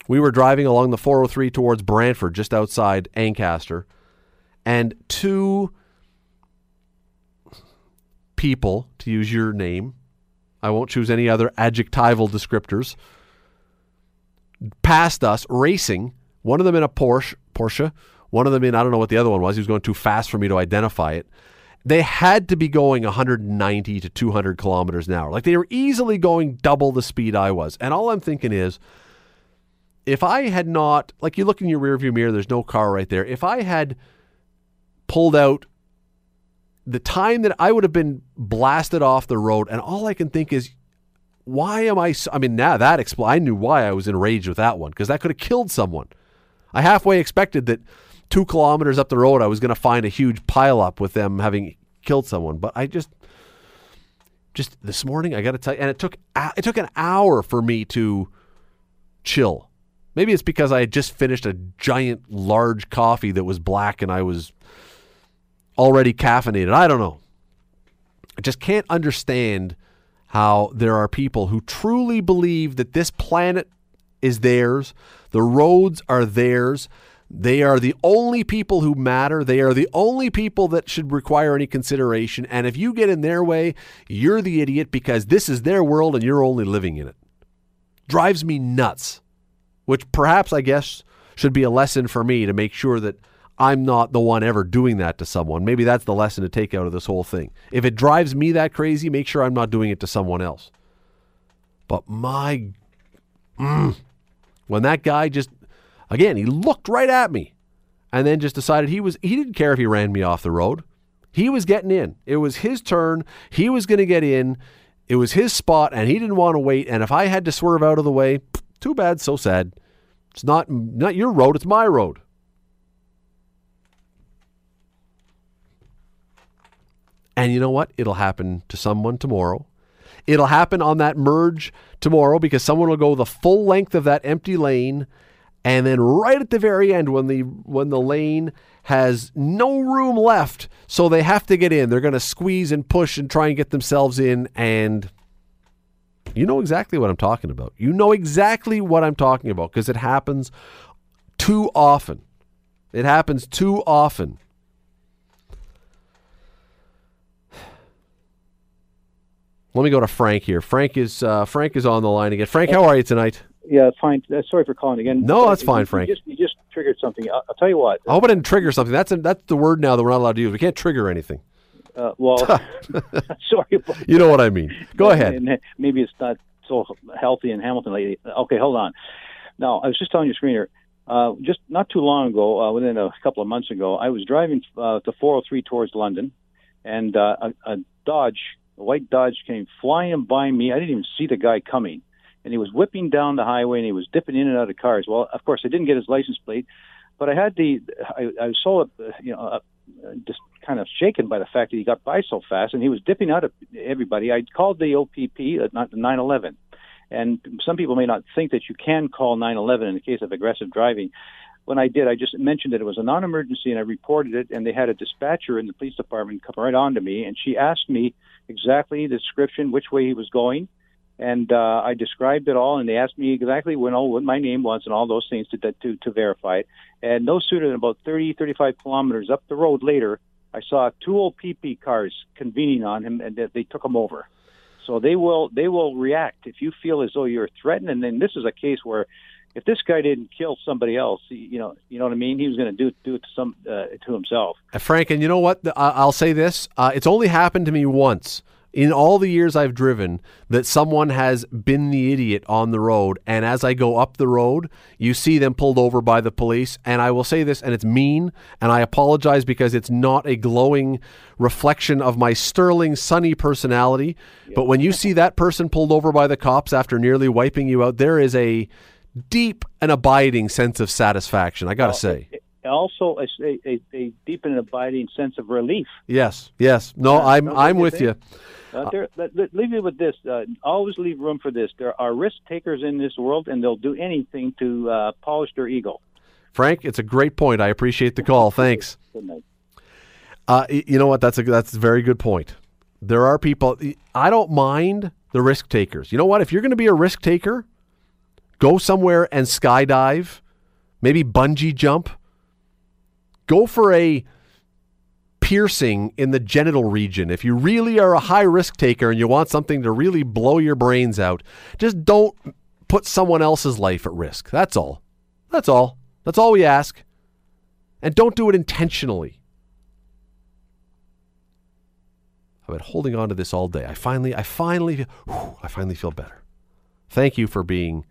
[0.09, 3.87] we were driving along the 403 towards Brantford, just outside Ancaster,
[4.65, 5.73] and two
[8.37, 9.95] people, to use your name,
[10.63, 12.97] I won't choose any other adjectival descriptors,
[14.83, 16.15] passed us racing.
[16.43, 17.93] One of them in a Porsche, Porsche,
[18.31, 19.57] one of them in I don't know what the other one was.
[19.57, 21.27] He was going too fast for me to identify it.
[21.85, 25.31] They had to be going 190 to 200 kilometers an hour.
[25.31, 27.77] Like they were easily going double the speed I was.
[27.81, 28.79] And all I'm thinking is,
[30.05, 33.09] if I had not, like you look in your rearview mirror, there's no car right
[33.09, 33.25] there.
[33.25, 33.97] If I had
[35.07, 35.67] pulled out
[36.87, 40.31] the time that I would have been blasted off the road, and all I can
[40.31, 40.71] think is,
[41.45, 42.13] why am I?
[42.13, 44.91] So, I mean, now that expl- I knew why I was enraged with that one
[44.91, 46.09] because that could have killed someone.
[46.73, 47.81] I halfway expected that
[48.31, 51.39] two kilometers up the road, I was going to find a huge pileup with them
[51.39, 53.09] having killed someone, but I just,
[54.55, 56.17] just this morning, I got to tell you, and it took
[56.57, 58.29] it took an hour for me to
[59.25, 59.69] chill.
[60.15, 64.11] Maybe it's because I had just finished a giant, large coffee that was black, and
[64.11, 64.53] I was
[65.77, 66.73] already caffeinated.
[66.73, 67.21] I don't know.
[68.37, 69.77] I just can't understand
[70.29, 73.69] how there are people who truly believe that this planet
[74.21, 74.93] is theirs,
[75.31, 76.89] the roads are theirs.
[77.31, 79.45] They are the only people who matter.
[79.45, 82.47] They are the only people that should require any consideration.
[82.47, 83.75] And if you get in their way,
[84.09, 87.17] you're the idiot because this is their world and you're only living in it.
[88.09, 89.21] Drives me nuts,
[89.85, 91.03] which perhaps I guess
[91.35, 93.21] should be a lesson for me to make sure that
[93.59, 95.65] I'm not the one ever doing that to someone.
[95.65, 97.51] Maybe that's the lesson to take out of this whole thing.
[97.73, 100.71] If it drives me that crazy, make sure I'm not doing it to someone else.
[101.89, 102.69] But my.
[103.59, 103.97] Mm,
[104.69, 105.51] when that guy just.
[106.11, 107.55] Again, he looked right at me
[108.13, 109.19] and then just decided he was.
[109.23, 110.83] He didn't care if he ran me off the road.
[111.31, 112.17] He was getting in.
[112.27, 113.25] It was his turn.
[113.51, 114.57] He was going to get in.
[115.07, 116.89] It was his spot, and he didn't want to wait.
[116.89, 118.41] And if I had to swerve out of the way,
[118.81, 119.73] too bad, so sad.
[120.33, 122.19] It's not not your road, it's my road.
[127.37, 127.93] And you know what?
[127.97, 129.67] It'll happen to someone tomorrow.
[130.27, 134.23] It'll happen on that merge tomorrow because someone will go the full length of that
[134.25, 135.07] empty lane
[135.69, 138.53] and then right at the very end when the when the lane
[138.85, 142.89] has no room left so they have to get in they're going to squeeze and
[142.89, 145.11] push and try and get themselves in and
[146.35, 147.73] you know exactly what I'm talking about.
[147.77, 150.51] You know exactly what I'm talking about because it happens
[151.37, 152.23] too often.
[152.93, 154.39] It happens too often.
[159.75, 160.61] Let me go to Frank here.
[160.61, 162.47] Frank is uh, Frank is on the line again.
[162.47, 163.43] Frank, how are you tonight?
[163.71, 164.23] Yeah, fine.
[164.35, 165.25] Uh, sorry for calling again.
[165.25, 166.09] No, that's fine, you- Frank.
[166.09, 167.29] You just, you just triggered something.
[167.31, 168.01] I'll, I'll tell you what.
[168.09, 168.93] I hope I didn't trigger something.
[168.93, 170.53] That's a, that's the word now that we're not allowed to use.
[170.53, 171.41] We can't trigger anything.
[171.95, 172.39] Uh, well,
[173.51, 173.67] sorry.
[173.73, 174.75] About You know what I mean.
[174.97, 175.43] Go ahead.
[175.77, 176.85] Maybe it's not so
[177.21, 178.19] healthy in Hamilton lately.
[178.27, 178.93] Okay, hold on.
[179.59, 180.67] Now, I was just telling your screener.
[181.07, 184.25] Uh, just not too long ago, uh, within a couple of months ago, I was
[184.25, 186.33] driving uh, the 403 towards London,
[186.85, 188.39] and uh, a, a Dodge,
[188.77, 190.71] a white Dodge, came flying by me.
[190.71, 192.03] I didn't even see the guy coming,
[192.49, 194.77] and he was whipping down the highway and he was dipping in and out of
[194.77, 195.07] cars.
[195.07, 196.67] Well, of course, I didn't get his license plate,
[197.19, 197.81] but I had the.
[198.01, 199.59] I, I was so, uh, you know, uh,
[200.27, 202.89] just kind of shaken by the fact that he got by so fast, and he
[202.89, 204.33] was dipping out of everybody.
[204.33, 206.57] I called the OPP, uh, not the 911
[207.11, 210.33] and some people may not think that you can call 911 in the case of
[210.33, 211.11] aggressive driving.
[211.65, 214.49] When I did, I just mentioned that it was a non-emergency, and I reported it.
[214.51, 217.37] And they had a dispatcher in the police department come right on to me, and
[217.43, 218.15] she asked me
[218.49, 220.69] exactly the description, which way he was going,
[221.19, 222.79] and uh, I described it all.
[222.79, 225.49] And they asked me exactly when all what my name was and all those things
[225.49, 226.69] to to to verify it.
[227.03, 230.19] And no sooner than about 30, 35 kilometers up the road later,
[230.53, 234.29] I saw two OPP cars convening on him, and they took him over.
[234.87, 237.91] So they will they will react if you feel as though you're threatened.
[237.91, 239.07] And then this is a case where
[239.55, 242.39] if this guy didn't kill somebody else, you know, you know what I mean.
[242.39, 244.57] He was going to do do it to some uh, to himself.
[244.73, 245.61] Uh, Frank, and you know what?
[245.77, 248.43] I'll say this: uh, it's only happened to me once
[248.73, 253.19] in all the years I've driven that someone has been the idiot on the road.
[253.27, 256.79] And as I go up the road, you see them pulled over by the police.
[256.85, 260.37] And I will say this, and it's mean, and I apologize because it's not a
[260.37, 261.01] glowing
[261.39, 264.17] reflection of my sterling, sunny personality.
[264.55, 267.83] But when you see that person pulled over by the cops after nearly wiping you
[267.83, 268.69] out, there is a
[269.31, 271.69] deep and abiding sense of satisfaction.
[271.69, 272.29] I got to say.
[272.65, 275.87] Also, a, a, a deep and abiding sense of relief.
[276.07, 276.93] Yes, yes.
[276.97, 278.03] No, Yeah, I'm I'm with think?
[278.03, 278.17] you.
[278.73, 280.15] Uh, there, let, let- leave me with this.
[280.29, 281.71] Uh, always leave room for this.
[281.79, 285.69] There are risk takers in this world, and they'll do anything to uh, polish their
[285.69, 286.01] ego.
[286.53, 287.61] Frank, it's a great point.
[287.61, 288.51] I appreciate the call.
[288.51, 288.97] Thanks.
[289.13, 289.45] Good night.
[290.47, 291.21] Uh, you know what?
[291.21, 292.57] That's a that's a very good point.
[293.03, 293.79] There are people.
[294.15, 296.11] I don't mind the risk takers.
[296.11, 296.41] You know what?
[296.41, 297.67] If you're going to be a risk taker,
[298.59, 300.41] go somewhere and skydive,
[301.03, 302.09] maybe bungee jump.
[303.47, 304.25] Go for a
[305.49, 307.31] piercing in the genital region.
[307.31, 310.59] If you really are a high risk taker and you want something to really blow
[310.59, 311.43] your brains out,
[311.79, 312.37] just don't
[312.87, 314.51] put someone else's life at risk.
[314.51, 315.01] That's all.
[315.51, 315.97] That's all.
[316.25, 317.03] That's all we ask.
[318.03, 319.41] And don't do it intentionally.
[322.65, 323.87] I've been holding on to this all day.
[323.87, 326.43] I finally, I finally, whew, I finally feel better.
[327.09, 328.05] Thank you for being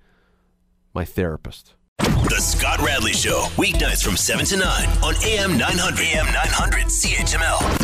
[0.92, 1.76] my therapist.
[2.00, 6.00] The Scott Radley Show, weeknights from 7 to 9 on AM 900.
[6.00, 7.76] AM 900 CHML.